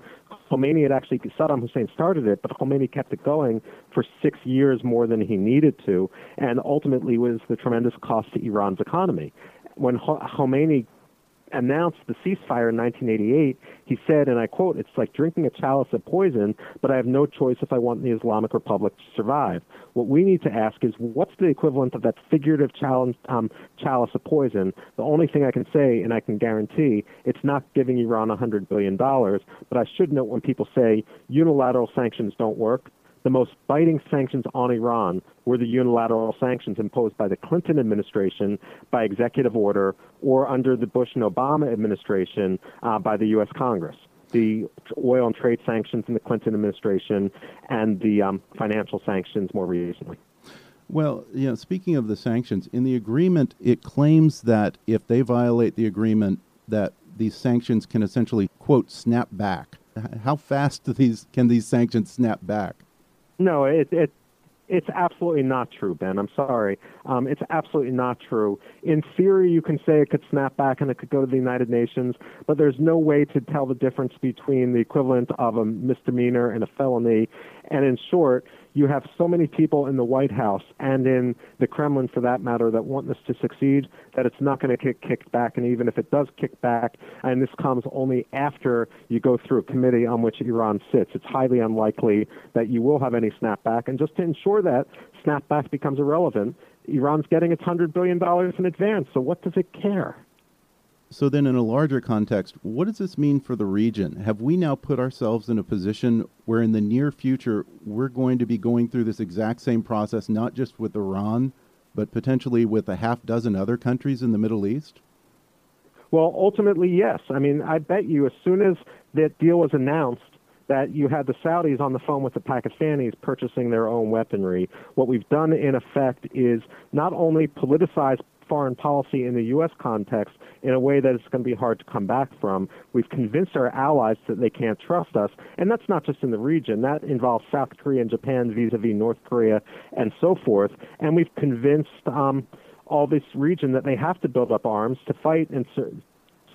Khomeini 0.50 0.83
had 0.83 0.92
actually, 0.92 1.18
Saddam 1.38 1.61
Hussein 1.61 1.88
started 1.94 2.26
it, 2.26 2.42
but 2.42 2.50
Khomeini 2.52 2.92
kept 2.92 3.12
it 3.14 3.24
going 3.24 3.62
for 3.94 4.05
six 4.22 4.38
years 4.44 4.85
more 4.85 5.07
than 5.07 5.20
he 5.20 5.37
needed 5.37 5.74
to, 5.87 6.11
and 6.37 6.61
ultimately 6.64 7.16
was 7.16 7.40
the 7.48 7.57
tremendous 7.57 7.94
cost 8.02 8.33
to 8.35 8.44
Iran's 8.44 8.81
economy. 8.81 9.33
When 9.76 9.98
Khomeini 9.98 10.87
announced 11.52 11.98
the 12.06 12.14
ceasefire 12.24 12.70
in 12.70 12.76
1988, 12.76 13.59
he 13.85 13.98
said, 14.06 14.28
and 14.28 14.38
I 14.38 14.46
quote, 14.46 14.76
it's 14.76 14.88
like 14.96 15.12
drinking 15.12 15.46
a 15.46 15.50
chalice 15.50 15.88
of 15.92 16.04
poison, 16.04 16.54
but 16.82 16.90
I 16.90 16.96
have 16.96 17.06
no 17.06 17.26
choice 17.26 17.56
if 17.62 17.72
I 17.72 17.78
want 17.78 18.02
the 18.02 18.11
Islamic 18.11 18.52
Republic 18.52 18.96
to 18.96 19.02
survive. 19.16 19.62
What 19.94 20.09
we 20.09 20.24
need 20.24 20.42
to 20.42 20.52
ask 20.52 20.82
is, 20.82 20.92
what's 20.98 21.32
the 21.38 21.46
equivalent 21.46 21.94
of 21.94 22.02
that 22.02 22.16
figurative 22.30 22.70
um, 23.28 23.50
chalice 23.78 24.11
of 24.14 24.24
poison? 24.24 24.72
The 24.96 25.02
only 25.02 25.26
thing 25.26 25.44
I 25.44 25.50
can 25.50 25.66
say, 25.72 26.02
and 26.02 26.12
I 26.12 26.20
can 26.20 26.38
guarantee, 26.38 27.04
it's 27.24 27.38
not 27.42 27.62
giving 27.74 27.98
Iran 27.98 28.28
$100 28.28 28.68
billion, 28.68 28.96
but 28.96 29.78
I 29.78 29.85
should 29.96 30.12
note 30.12 30.24
when 30.24 30.40
people 30.40 30.68
say 30.74 31.04
unilateral 31.28 31.90
sanctions 31.94 32.35
don't 32.38 32.59
work, 32.59 32.90
the 33.27 33.31
most 33.31 33.51
biting 33.67 34.01
sanctions 34.09 34.45
on 34.55 34.71
Iran 34.71 35.21
were 35.47 35.59
the 35.59 35.67
unilateral 35.67 36.37
sanctions 36.39 36.79
imposed 36.79 37.17
by 37.17 37.27
the 37.27 37.35
Clinton 37.37 37.77
administration 37.77 38.57
by 38.93 39.03
executive 39.03 39.57
order 39.57 39.97
or 40.23 40.49
under 40.49 40.77
the 40.77 40.87
Bush 40.87 41.09
and 41.17 41.25
Obama 41.25 41.73
administration 41.73 42.61
uh, 42.85 43.01
by 43.01 43.17
the 43.17 43.27
U.S. 43.31 43.49
Congress. 43.59 43.97
The 44.31 44.69
oil 45.05 45.27
and 45.27 45.35
trade 45.35 45.59
sanctions 45.67 46.05
in 46.07 46.15
the 46.15 46.21
Clinton 46.21 46.55
administration 46.55 47.33
and 47.69 47.99
the 47.99 48.23
um, 48.23 48.43
financial 48.57 49.03
sanctions 49.05 49.53
more 49.53 49.67
recently. 49.67 50.19
Well, 50.89 51.27
you 51.35 51.49
know, 51.49 51.57
speaking 51.57 51.97
of 51.97 52.07
the 52.07 52.15
sanctions, 52.15 52.69
in 52.73 52.85
the 52.85 52.95
agreement, 52.95 53.57
it 53.59 53.83
claims 53.83 54.43
that 54.43 54.79
if 54.87 55.05
they 55.09 55.23
violate 55.23 55.75
the 55.75 55.87
agreement, 55.87 56.39
that 56.69 56.93
these 57.17 57.35
sanctions 57.35 57.87
can 57.87 58.05
essentially 58.05 58.49
quote 58.61 58.89
snap 58.89 59.31
back. 59.33 59.79
How 60.23 60.37
fast 60.37 60.85
do 60.85 60.93
these 60.93 61.27
can 61.33 61.49
these 61.49 61.67
sanctions 61.67 62.12
snap 62.12 62.39
back? 62.43 62.85
No, 63.38 63.64
it, 63.64 63.88
it 63.92 64.12
it's 64.68 64.88
absolutely 64.94 65.42
not 65.42 65.68
true, 65.70 65.94
Ben. 65.94 66.18
I'm 66.18 66.29
sorry. 66.35 66.79
Um, 67.05 67.27
it's 67.27 67.40
absolutely 67.51 67.92
not 67.92 68.18
true. 68.29 68.59
In 68.83 69.03
theory, 69.16 69.51
you 69.51 69.62
can 69.62 69.79
say 69.79 70.01
it 70.01 70.11
could 70.11 70.22
snap 70.31 70.57
back 70.57 70.81
and 70.81 70.90
it 70.90 70.99
could 70.99 71.11
go 71.11 71.20
to 71.20 71.27
the 71.27 71.37
United 71.37 71.70
Nations, 71.70 72.16
but 72.46 72.59
there's 72.59 72.75
no 72.79 72.99
way 72.99 73.25
to 73.27 73.40
tell 73.40 73.66
the 73.66 73.75
difference 73.75 74.14
between 74.20 74.72
the 74.72 74.81
equivalent 74.81 75.31
of 75.38 75.57
a 75.57 75.64
misdemeanor 75.64 76.51
and 76.51 76.64
a 76.64 76.66
felony. 76.79 77.29
And 77.70 77.85
in 77.85 77.96
short, 78.11 78.44
you 78.77 78.87
have 78.87 79.05
so 79.17 79.27
many 79.27 79.47
people 79.47 79.87
in 79.87 79.97
the 79.97 80.05
White 80.05 80.31
House 80.31 80.62
and 80.79 81.07
in 81.07 81.35
the 81.61 81.67
Kremlin, 81.67 82.09
for 82.12 82.21
that 82.21 82.43
matter, 82.43 82.71
that 82.71 82.85
want 82.85 83.09
this 83.09 83.17
to 83.27 83.35
succeed 83.41 83.89
that 84.15 84.27
it's 84.27 84.37
not 84.39 84.61
going 84.61 84.77
to 84.77 84.85
get 84.85 85.01
kicked 85.01 85.33
back. 85.33 85.57
And 85.57 85.65
even 85.65 85.89
if 85.89 85.97
it 85.97 86.11
does 86.11 86.27
kick 86.39 86.61
back, 86.61 86.97
and 87.23 87.41
this 87.41 87.49
comes 87.61 87.85
only 87.91 88.27
after 88.35 88.87
you 89.09 89.19
go 89.19 89.39
through 89.39 89.61
a 89.61 89.62
committee 89.62 90.05
on 90.05 90.21
which 90.21 90.43
Iran 90.43 90.81
sits, 90.93 91.12
it's 91.15 91.25
highly 91.25 91.61
unlikely 91.61 92.29
that 92.53 92.69
you 92.69 92.83
will 92.83 92.99
have 92.99 93.15
any 93.15 93.31
snapback. 93.43 93.89
And 93.89 93.99
just 93.99 94.15
to 94.17 94.23
ensure 94.23 94.61
that 94.61 94.85
snapback 95.25 95.71
becomes 95.71 95.99
irrelevant, 95.99 96.55
Iran's 96.87 97.25
getting 97.31 97.53
its 97.53 97.62
$100 97.62 97.95
billion 97.95 98.21
in 98.59 98.67
advance. 98.67 99.09
So 99.15 99.21
what 99.21 99.41
does 99.41 99.55
it 99.57 99.73
care? 99.73 100.26
So, 101.09 101.29
then 101.29 101.47
in 101.47 101.55
a 101.55 101.62
larger 101.62 102.01
context, 102.01 102.57
what 102.62 102.87
does 102.87 102.99
this 102.99 103.16
mean 103.16 103.38
for 103.38 103.55
the 103.55 103.64
region? 103.64 104.16
Have 104.23 104.40
we 104.40 104.57
now 104.57 104.75
put 104.75 104.99
ourselves 104.99 105.49
in 105.49 105.57
a 105.57 105.62
position 105.62 106.29
where 106.47 106.61
in 106.61 106.73
the 106.73 106.81
near 106.81 107.12
future 107.12 107.64
we're 107.85 108.09
going 108.09 108.38
to 108.38 108.47
be 108.47 108.59
going 108.59 108.88
through 108.88 109.05
this 109.05 109.21
exact 109.21 109.61
same 109.61 109.85
process, 109.85 110.29
not 110.29 110.55
just 110.55 110.81
with 110.81 110.97
Iran, 110.97 111.53
but 111.95 112.11
potentially 112.11 112.64
with 112.64 112.88
a 112.88 112.97
half 112.97 113.25
dozen 113.25 113.55
other 113.55 113.77
countries 113.77 114.21
in 114.21 114.33
the 114.33 114.38
Middle 114.38 114.66
East? 114.66 115.01
Well, 116.11 116.33
ultimately, 116.37 116.88
yes. 116.88 117.21
I 117.31 117.38
mean, 117.38 117.62
I 117.62 117.79
bet 117.79 118.07
you 118.07 118.27
as 118.27 118.33
soon 118.42 118.61
as 118.61 118.77
that 119.14 119.38
deal 119.38 119.59
was 119.59 119.71
announced, 119.73 120.23
that 120.69 120.92
you 120.92 121.07
had 121.07 121.29
the 121.29 121.35
Saudis 121.35 121.81
on 121.81 121.92
the 121.92 122.01
phone 122.01 122.25
with 122.25 122.35
the 122.35 122.40
Pakistanis 122.40 123.14
purchasing 123.23 123.71
their 123.71 123.87
own 123.87 124.11
weaponry. 124.11 124.69
What 124.97 125.07
we've 125.07 125.29
done, 125.29 125.53
in 125.53 125.77
effect, 125.77 126.27
is 126.35 126.61
not 126.92 127.12
only 127.12 127.47
politicize 127.47 128.19
foreign 128.48 128.74
policy 128.74 129.24
in 129.24 129.35
the 129.35 129.44
U.S. 129.44 129.70
context 129.78 130.35
in 130.62 130.70
a 130.70 130.80
way 130.80 131.00
that 131.00 131.14
it's 131.14 131.24
going 131.30 131.44
to 131.44 131.48
be 131.48 131.54
hard 131.54 131.78
to 131.78 131.85
come 131.85 132.06
back 132.06 132.28
from. 132.40 132.68
We've 132.92 133.09
convinced 133.09 133.56
our 133.56 133.68
allies 133.68 134.16
that 134.28 134.40
they 134.40 134.50
can't 134.50 134.78
trust 134.78 135.16
us, 135.16 135.30
and 135.59 135.70
that's 135.70 135.88
not 135.88 136.04
just 136.04 136.22
in 136.22 136.30
the 136.30 136.38
region. 136.38 136.82
That 136.82 137.02
involves 137.02 137.44
South 137.52 137.70
Korea 137.82 138.00
and 138.00 138.11
Japan 138.11 138.54
vis-a-vis 138.54 138.94
North 138.94 139.18
Korea 139.24 139.61
and 139.96 140.12
so 140.20 140.37
forth. 140.44 140.72
And 141.00 141.14
we've 141.14 141.35
convinced 141.37 141.90
um, 142.06 142.46
all 142.87 143.06
this 143.06 143.22
region 143.35 143.72
that 143.72 143.85
they 143.85 143.96
have 143.96 144.20
to 144.20 144.28
build 144.28 144.52
up 144.52 144.66
arms 144.66 144.98
to 145.06 145.14
fight 145.22 145.50
and 145.50 145.66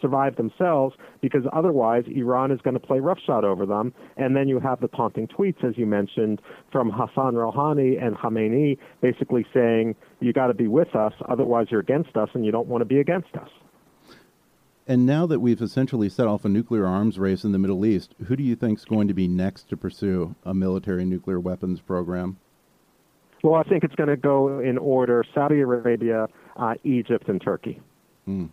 survive 0.02 0.36
themselves 0.36 0.96
because 1.22 1.44
otherwise 1.54 2.04
Iran 2.08 2.52
is 2.52 2.60
going 2.62 2.74
to 2.74 2.80
play 2.80 3.00
roughshod 3.00 3.44
over 3.44 3.66
them. 3.66 3.94
And 4.18 4.36
then 4.36 4.48
you 4.48 4.60
have 4.60 4.82
the 4.82 4.88
taunting 4.90 5.28
tweets, 5.28 5.64
as 5.64 5.78
you 5.78 5.86
mentioned, 5.86 6.42
from 6.72 6.90
Hassan 6.90 7.36
Rouhani 7.36 8.04
and 8.04 8.18
Khamenei 8.18 8.78
basically 9.02 9.46
saying, 9.54 9.96
you 10.20 10.34
got 10.34 10.48
to 10.48 10.54
be 10.54 10.68
with 10.68 10.96
us, 10.96 11.14
otherwise 11.30 11.68
you're 11.70 11.82
against 11.82 12.16
us 12.18 12.30
and 12.34 12.46
you 12.46 12.52
don't 12.52 12.68
want 12.68 12.82
to 12.82 12.86
be 12.86 13.00
against 13.00 13.36
us. 13.36 13.50
And 14.88 15.06
now 15.06 15.26
that 15.28 15.40
we've 15.40 15.62
essentially 15.62 16.10
set 16.10 16.28
off 16.28 16.44
a 16.44 16.50
nuclear 16.50 16.86
arms 16.86 17.20
race 17.20 17.44
in 17.44 17.52
the 17.52 17.60
Middle 17.60 17.86
East, 17.86 18.16
who 18.28 18.36
do 18.36 18.44
you 18.44 18.56
think 18.56 18.80
is 18.80 18.86
going 18.86 19.08
to 19.08 19.14
be 19.14 19.28
next 19.28 19.70
to 19.70 19.78
pursue 19.78 20.36
a 20.44 20.54
military 20.54 21.06
nuclear 21.06 21.40
weapons 21.40 21.80
program? 21.80 22.38
Well, 23.44 23.56
I 23.56 23.64
think 23.64 23.84
it's 23.84 23.96
going 23.96 24.10
to 24.10 24.18
go 24.18 24.60
in 24.60 24.78
order 24.78 25.24
Saudi 25.34 25.62
Arabia, 25.62 26.28
uh, 26.58 26.74
Egypt, 26.84 27.28
and 27.28 27.42
Turkey. 27.42 27.80
Mm. 28.28 28.50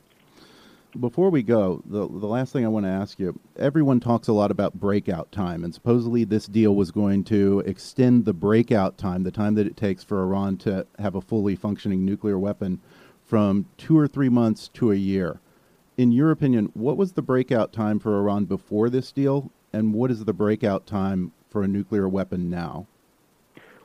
Before 0.99 1.29
we 1.29 1.43
go, 1.43 1.83
the, 1.85 2.09
the 2.09 2.27
last 2.27 2.53
thing 2.53 2.65
I 2.65 2.69
want 2.69 2.87
to 2.87 2.91
ask 2.91 3.19
you 3.21 3.39
everyone 3.59 4.01
talks 4.01 4.27
a 4.27 4.33
lot 4.33 4.51
about 4.51 4.81
breakout 4.81 5.31
time, 5.31 5.63
and 5.63 5.75
supposedly 5.75 6.25
this 6.25 6.47
deal 6.47 6.75
was 6.75 6.91
going 6.91 7.25
to 7.25 7.61
extend 7.67 8.25
the 8.25 8.33
breakout 8.33 8.97
time, 8.97 9.23
the 9.23 9.31
time 9.31 9.55
that 9.57 9.67
it 9.67 9.77
takes 9.77 10.03
for 10.03 10.23
Iran 10.23 10.57
to 10.59 10.87
have 10.99 11.15
a 11.15 11.21
fully 11.21 11.55
functioning 11.55 12.07
nuclear 12.07 12.39
weapon, 12.39 12.81
from 13.23 13.67
two 13.77 13.99
or 13.99 14.09
three 14.09 14.31
months 14.31 14.69
to 14.69 14.91
a 14.91 14.97
year. 14.97 15.41
In 15.99 16.11
your 16.11 16.31
opinion, 16.31 16.71
what 16.73 16.97
was 16.97 17.13
the 17.13 17.23
breakout 17.23 17.71
time 17.71 17.99
for 17.99 18.17
Iran 18.19 18.47
before 18.47 18.89
this 18.89 19.13
deal, 19.13 19.51
and 19.75 19.93
what 19.93 20.11
is 20.11 20.25
the 20.25 20.33
breakout 20.33 20.87
time 20.87 21.33
for 21.51 21.63
a 21.63 21.69
nuclear 21.69 22.09
weapon 22.09 22.49
now? 22.49 22.87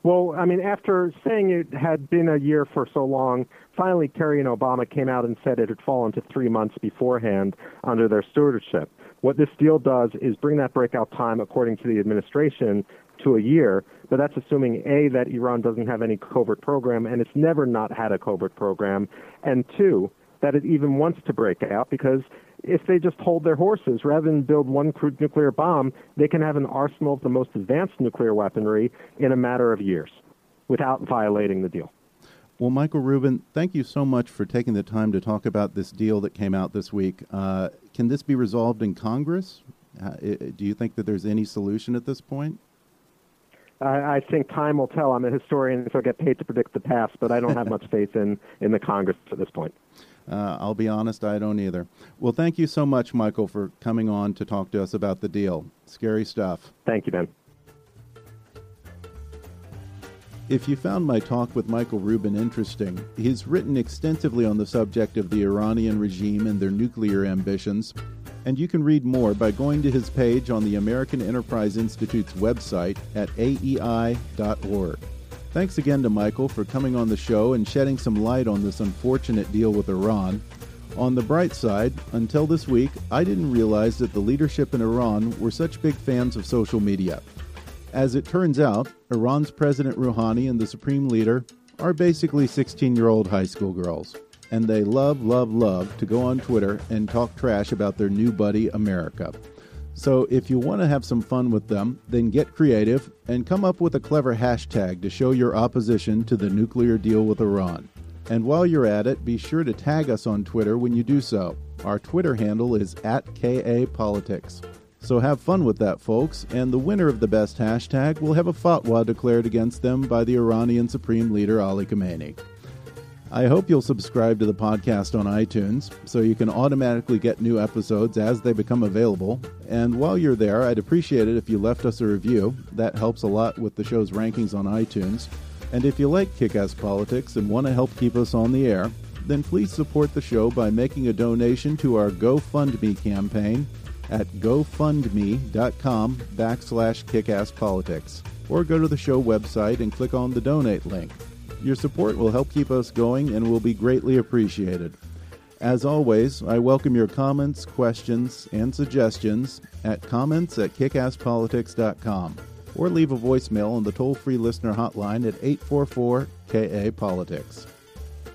Well, 0.03 0.35
I 0.37 0.45
mean, 0.45 0.61
after 0.61 1.13
saying 1.25 1.49
it 1.49 1.73
had 1.73 2.09
been 2.09 2.29
a 2.29 2.37
year 2.37 2.65
for 2.65 2.87
so 2.93 3.03
long, 3.03 3.45
finally 3.75 4.07
Kerry 4.07 4.39
and 4.39 4.49
Obama 4.49 4.89
came 4.89 5.09
out 5.09 5.25
and 5.25 5.38
said 5.43 5.59
it 5.59 5.69
had 5.69 5.81
fallen 5.86 6.12
to 6.13 6.21
three 6.31 6.49
months 6.49 6.75
beforehand 6.81 7.55
under 7.83 8.07
their 8.07 8.23
stewardship. 8.31 8.89
What 9.21 9.38
this 9.38 9.49
deal 9.57 9.79
does 9.79 10.09
is 10.21 10.36
bring 10.36 10.57
that 10.57 10.73
breakout 10.73 11.09
time, 11.12 11.39
according 11.39 11.77
to 11.77 11.88
the 11.88 11.99
administration, 11.99 12.83
to 13.23 13.38
a 13.38 13.41
year, 13.41 13.83
but 14.09 14.17
that's 14.17 14.33
assuming 14.36 14.83
A, 14.86 15.07
that 15.13 15.27
Iran 15.27 15.62
doesn't 15.62 15.88
have 15.88 16.01
any 16.01 16.17
covert 16.17 16.62
program, 16.62 17.05
and 17.05 17.21
it's 17.21 17.31
never 17.36 17.65
not 17.65 17.91
had 17.95 18.12
a 18.12 18.17
covert 18.17 18.55
program, 18.55 19.07
and 19.43 19.63
two, 19.77 20.12
that 20.41 20.55
it 20.55 20.65
even 20.65 20.97
wants 20.97 21.19
to 21.25 21.33
break 21.33 21.63
out 21.63 21.89
because 21.89 22.19
if 22.63 22.81
they 22.88 22.99
just 22.99 23.17
hold 23.19 23.43
their 23.43 23.55
horses 23.55 24.01
rather 24.03 24.25
than 24.25 24.41
build 24.41 24.67
one 24.67 24.91
crude 24.91 25.19
nuclear 25.21 25.51
bomb, 25.51 25.93
they 26.17 26.27
can 26.27 26.41
have 26.41 26.57
an 26.57 26.65
arsenal 26.65 27.13
of 27.13 27.21
the 27.21 27.29
most 27.29 27.49
advanced 27.55 27.93
nuclear 27.99 28.33
weaponry 28.33 28.91
in 29.19 29.31
a 29.31 29.38
matter 29.38 29.71
of 29.71 29.79
years 29.79 30.09
without 30.67 31.01
violating 31.07 31.62
the 31.62 31.69
deal. 31.69 31.91
Well, 32.63 32.69
Michael 32.69 33.02
Rubin, 33.02 33.41
thank 33.54 33.76
you 33.76 33.84
so 33.84 34.06
much 34.06 34.30
for 34.30 34.45
taking 34.45 34.73
the 34.73 34.84
time 34.84 35.12
to 35.12 35.19
talk 35.19 35.45
about 35.45 35.76
this 35.76 35.91
deal 35.91 36.21
that 36.21 36.34
came 36.34 36.56
out 36.56 36.71
this 36.71 36.93
week. 36.93 37.23
Uh, 37.30 37.67
can 37.93 38.08
this 38.08 38.23
be 38.23 38.36
resolved 38.36 38.82
in 38.82 38.95
Congress? 38.95 39.63
Uh, 40.02 40.12
do 40.56 40.63
you 40.63 40.73
think 40.73 40.95
that 40.95 41.06
there's 41.06 41.26
any 41.26 41.43
solution 41.43 41.93
at 41.93 42.06
this 42.06 42.21
point? 42.21 42.58
I, 43.82 44.15
I 44.15 44.21
think 44.32 44.47
time 44.47 44.78
will 44.78 44.88
tell. 44.88 45.12
I'm 45.12 45.26
a 45.26 45.30
historian, 45.30 45.89
so 45.91 45.99
I 45.99 46.04
get 46.04 46.17
paid 46.17 46.39
to 46.39 46.45
predict 46.45 46.71
the 46.71 46.80
past, 46.80 47.17
but 47.19 47.34
I 47.34 47.41
don't 47.41 47.54
have 47.54 47.67
much 47.67 47.84
faith 47.91 48.15
in, 48.15 48.39
in 48.62 48.71
the 48.71 48.80
Congress 48.80 49.17
at 49.30 49.38
this 49.38 49.49
point. 49.49 49.73
Uh, 50.32 50.56
I'll 50.58 50.73
be 50.73 50.88
honest, 50.88 51.26
I 51.26 51.39
don't 51.39 51.60
either. 51.60 51.86
Well, 52.17 52.32
thank 52.32 52.58
you 52.58 52.67
so 52.67 52.86
much, 52.86 53.13
Michael, 53.13 53.49
for 53.49 53.73
coming 53.82 54.08
on 54.08 54.34
to 54.36 54.45
talk 54.45 54.71
to 54.71 54.82
us 54.82 54.93
about 54.93 55.19
the 55.19 55.28
deal. 55.28 55.65
Scary 55.86 56.23
stuff. 56.23 56.71
Thank 56.86 57.08
you, 57.08 57.12
Ben. 57.12 57.28
If 60.49 60.67
you 60.67 60.75
found 60.75 61.06
my 61.06 61.19
talk 61.19 61.56
with 61.56 61.69
Michael 61.69 61.99
Rubin 61.99 62.36
interesting, 62.36 63.03
he's 63.15 63.47
written 63.47 63.77
extensively 63.77 64.45
on 64.45 64.58
the 64.58 64.65
subject 64.65 65.15
of 65.15 65.29
the 65.29 65.41
Iranian 65.41 65.97
regime 65.97 66.47
and 66.47 66.60
their 66.60 66.69
nuclear 66.69 67.23
ambitions, 67.23 67.93
and 68.43 68.60
you 68.60 68.67
can 68.67 68.84
read 68.84 69.06
more 69.06 69.34
by 69.34 69.51
going 69.51 69.82
to 69.84 69.89
his 69.89 70.10
page 70.10 70.49
on 70.49 70.65
the 70.65 70.75
American 70.75 71.21
Enterprise 71.21 71.77
Institute's 71.77 72.34
website 72.34 72.97
at 73.15 73.29
aei.org. 73.38 74.99
Thanks 75.51 75.77
again 75.77 76.03
to 76.03 76.10
Michael 76.10 76.49
for 76.49 76.65
coming 76.65 76.97
on 76.97 77.08
the 77.08 77.15
show 77.15 77.53
and 77.53 77.65
shedding 77.65 77.97
some 77.97 78.15
light 78.15 78.47
on 78.47 78.63
this 78.63 78.82
unfortunate 78.82 79.49
deal 79.53 79.71
with 79.71 79.88
Iran. 79.88 80.41
On 80.97 81.15
the 81.15 81.21
bright 81.21 81.53
side, 81.53 81.93
until 82.12 82.45
this 82.45 82.67
week, 82.67 82.91
I 83.12 83.23
didn't 83.23 83.51
realize 83.51 83.97
that 83.99 84.12
the 84.12 84.19
leadership 84.19 84.73
in 84.73 84.82
Iran 84.82 85.39
were 85.39 85.51
such 85.51 85.82
big 85.82 85.95
fans 85.95 86.36
of 86.36 86.45
social 86.45 86.82
media. 86.82 87.21
As 87.93 88.15
it 88.15 88.25
turns 88.25 88.60
out, 88.60 88.88
Iran's 89.12 89.51
President 89.51 89.95
Rouhani 89.99 90.49
and 90.49 90.60
the 90.60 90.65
Supreme 90.65 91.08
Leader 91.08 91.45
are 91.77 91.93
basically 91.93 92.47
16 92.47 92.95
year 92.95 93.08
old 93.08 93.27
high 93.27 93.45
school 93.45 93.71
girls. 93.71 94.15
And 94.50 94.65
they 94.65 94.83
love, 94.83 95.23
love, 95.23 95.54
love 95.54 95.96
to 95.98 96.06
go 96.08 96.23
on 96.23 96.39
Twitter 96.39 96.79
and 96.89 97.08
talk 97.08 97.35
trash 97.35 97.71
about 97.71 98.00
their 98.00 98.10
new 98.10 98.31
buddy, 98.31 98.69
America. 98.69 99.31
So 99.94 100.27
if 100.31 100.50
you 100.50 100.58
want 100.58 100.81
to 100.81 100.87
have 100.87 101.06
some 101.06 101.21
fun 101.21 101.52
with 101.52 101.67
them, 101.67 102.00
then 102.08 102.31
get 102.31 102.56
creative 102.56 103.12
and 103.27 103.46
come 103.46 103.63
up 103.63 103.79
with 103.79 103.94
a 103.94 104.00
clever 104.00 104.35
hashtag 104.35 105.04
to 105.04 105.10
show 105.12 105.29
your 105.29 105.56
opposition 105.56 106.23
to 106.23 106.35
the 106.35 106.50
nuclear 106.50 106.98
deal 106.98 107.25
with 107.25 107.41
Iran. 107.41 107.89
And 108.31 108.44
while 108.44 108.65
you're 108.65 108.87
at 108.87 109.06
it, 109.06 109.23
be 109.23 109.37
sure 109.37 109.63
to 109.63 109.73
tag 109.73 110.10
us 110.10 110.25
on 110.25 110.44
Twitter 110.44 110.79
when 110.79 110.96
you 110.96 111.04
do 111.04 111.21
so. 111.21 111.56
Our 111.85 112.00
Twitter 112.00 112.33
handle 112.33 112.73
is 112.73 112.96
at 113.04 113.25
KAPolitics. 113.35 114.63
So 115.04 115.19
have 115.19 115.41
fun 115.41 115.65
with 115.65 115.79
that, 115.79 115.99
folks, 115.99 116.47
and 116.51 116.71
the 116.71 116.77
winner 116.77 117.10
of 117.10 117.19
the 117.19 117.27
best 117.27 117.58
hashtag 117.58 118.21
will 118.21 118.33
have 118.33 118.47
a 118.47 118.54
fatwa 118.54 119.06
declared 119.06 119.45
against 119.45 119.81
them 119.81 120.04
by 120.04 120.23
the 120.23 120.35
Iranian 120.35 120.87
Supreme 120.87 121.33
Leader 121.33 121.60
Ali 121.62 121.85
Khamenei. 121.85 122.39
I 123.29 123.47
hope 123.47 123.69
you'll 123.69 123.81
subscribe 123.81 124.39
to 124.39 124.45
the 124.45 124.54
podcast 124.54 125.19
on 125.19 125.25
iTunes 125.25 125.93
so 126.06 126.21
you 126.21 126.35
can 126.35 126.49
automatically 126.49 127.19
get 127.19 127.41
new 127.41 127.60
episodes 127.60 128.17
as 128.17 128.39
they 128.39 128.54
become 128.54 128.83
available. 128.83 129.41
And 129.67 129.93
while 129.93 130.17
you're 130.17 130.37
there, 130.37 130.63
I'd 130.63 130.79
appreciate 130.79 131.27
it 131.27 131.35
if 131.35 131.49
you 131.49 131.58
left 131.58 131.83
us 131.83 131.99
a 131.99 132.06
review. 132.06 132.56
That 132.71 132.95
helps 132.95 133.23
a 133.23 133.27
lot 133.27 133.60
with 133.60 133.75
the 133.75 133.83
show's 133.83 134.12
rankings 134.12 134.58
on 134.58 134.65
iTunes. 134.65 135.27
And 135.73 135.83
if 135.83 135.99
you 135.99 136.10
like 136.10 136.33
kick 136.37 136.56
ass 136.56 136.73
politics 136.73 137.35
and 137.35 137.49
want 137.49 137.67
to 137.67 137.73
help 137.73 137.93
keep 137.97 138.15
us 138.15 138.33
on 138.33 138.54
the 138.54 138.67
air, 138.67 138.89
then 139.25 139.43
please 139.43 139.73
support 139.73 140.13
the 140.13 140.21
show 140.21 140.49
by 140.49 140.69
making 140.69 141.10
a 141.10 141.13
donation 141.13 141.75
to 141.77 141.97
our 141.97 142.10
GoFundMe 142.10 143.01
campaign 143.04 143.67
at 144.10 144.27
gofundme.com 144.27 146.15
backslash 146.35 147.06
kickasspolitics. 147.06 148.21
Or 148.49 148.63
go 148.63 148.79
to 148.79 148.87
the 148.87 148.97
show 148.97 149.21
website 149.21 149.79
and 149.79 149.91
click 149.91 150.13
on 150.13 150.31
the 150.31 150.41
donate 150.41 150.85
link. 150.85 151.12
Your 151.63 151.75
support 151.75 152.17
will 152.17 152.31
help 152.31 152.51
keep 152.51 152.71
us 152.71 152.91
going 152.91 153.33
and 153.35 153.49
will 153.49 153.60
be 153.60 153.73
greatly 153.73 154.17
appreciated. 154.17 154.97
As 155.62 155.85
always, 155.85 156.43
I 156.43 156.60
welcome 156.60 156.93
your 156.93 157.08
comments, 157.08 157.65
questions, 157.65 158.49
and 158.51 158.75
suggestions 158.75 159.62
at 159.85 160.01
comments 160.01 160.60
at 160.60 160.75
kickasspolitics.com 160.75 162.35
or 162.75 162.89
leave 162.89 163.12
a 163.12 163.17
voicemail 163.17 163.71
on 163.71 163.83
the 163.83 163.91
toll 163.91 164.15
free 164.15 164.37
listener 164.37 164.73
hotline 164.73 165.25
at 165.27 165.35
844 165.41 166.27
KA 166.49 166.91
Politics. 166.91 167.67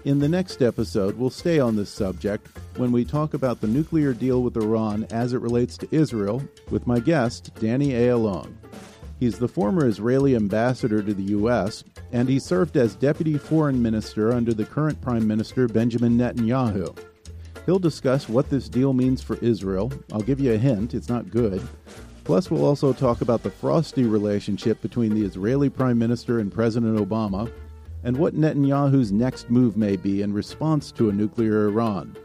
In 0.04 0.18
the 0.18 0.28
next 0.28 0.62
episode, 0.62 1.18
we'll 1.18 1.28
stay 1.28 1.58
on 1.58 1.76
this 1.76 1.90
subject 1.90 2.48
when 2.78 2.92
we 2.92 3.04
talk 3.04 3.34
about 3.34 3.60
the 3.60 3.66
nuclear 3.66 4.12
deal 4.12 4.40
with 4.40 4.56
Iran 4.56 5.04
as 5.10 5.32
it 5.32 5.40
relates 5.40 5.76
to 5.78 5.88
Israel 5.90 6.42
with 6.70 6.86
my 6.86 7.00
guest, 7.00 7.52
Danny 7.56 7.88
Ayalon. 7.88 8.54
He's 9.18 9.36
the 9.36 9.48
former 9.48 9.84
Israeli 9.84 10.36
ambassador 10.36 11.02
to 11.02 11.12
the 11.12 11.24
U.S., 11.24 11.82
and 12.12 12.28
he 12.28 12.38
served 12.38 12.76
as 12.76 12.94
deputy 12.94 13.36
foreign 13.36 13.82
minister 13.82 14.32
under 14.32 14.54
the 14.54 14.64
current 14.64 15.00
Prime 15.00 15.26
Minister 15.26 15.66
Benjamin 15.66 16.16
Netanyahu. 16.16 16.96
He'll 17.66 17.80
discuss 17.80 18.28
what 18.28 18.48
this 18.48 18.68
deal 18.68 18.92
means 18.92 19.22
for 19.22 19.36
Israel. 19.38 19.92
I'll 20.12 20.20
give 20.20 20.38
you 20.38 20.54
a 20.54 20.58
hint, 20.58 20.94
it's 20.94 21.08
not 21.08 21.30
good. 21.30 21.66
Plus, 22.22 22.48
we'll 22.48 22.64
also 22.64 22.92
talk 22.92 23.22
about 23.22 23.42
the 23.42 23.50
frosty 23.50 24.04
relationship 24.04 24.80
between 24.82 25.14
the 25.14 25.24
Israeli 25.24 25.68
Prime 25.68 25.98
Minister 25.98 26.38
and 26.38 26.52
President 26.52 26.96
Obama, 26.96 27.50
and 28.04 28.16
what 28.16 28.36
Netanyahu's 28.36 29.10
next 29.10 29.50
move 29.50 29.76
may 29.76 29.96
be 29.96 30.22
in 30.22 30.32
response 30.32 30.92
to 30.92 31.08
a 31.08 31.12
nuclear 31.12 31.66
Iran. 31.66 32.16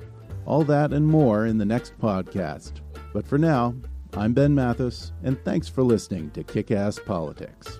All 0.45 0.63
that 0.65 0.91
and 0.93 1.07
more 1.07 1.45
in 1.45 1.57
the 1.57 1.65
next 1.65 1.97
podcast. 1.99 2.81
But 3.13 3.25
for 3.25 3.37
now, 3.37 3.75
I'm 4.15 4.33
Ben 4.33 4.53
Mathis, 4.53 5.11
and 5.23 5.43
thanks 5.45 5.69
for 5.69 5.83
listening 5.83 6.31
to 6.31 6.43
Kick 6.43 6.71
Ass 6.71 6.99
Politics. 6.99 7.79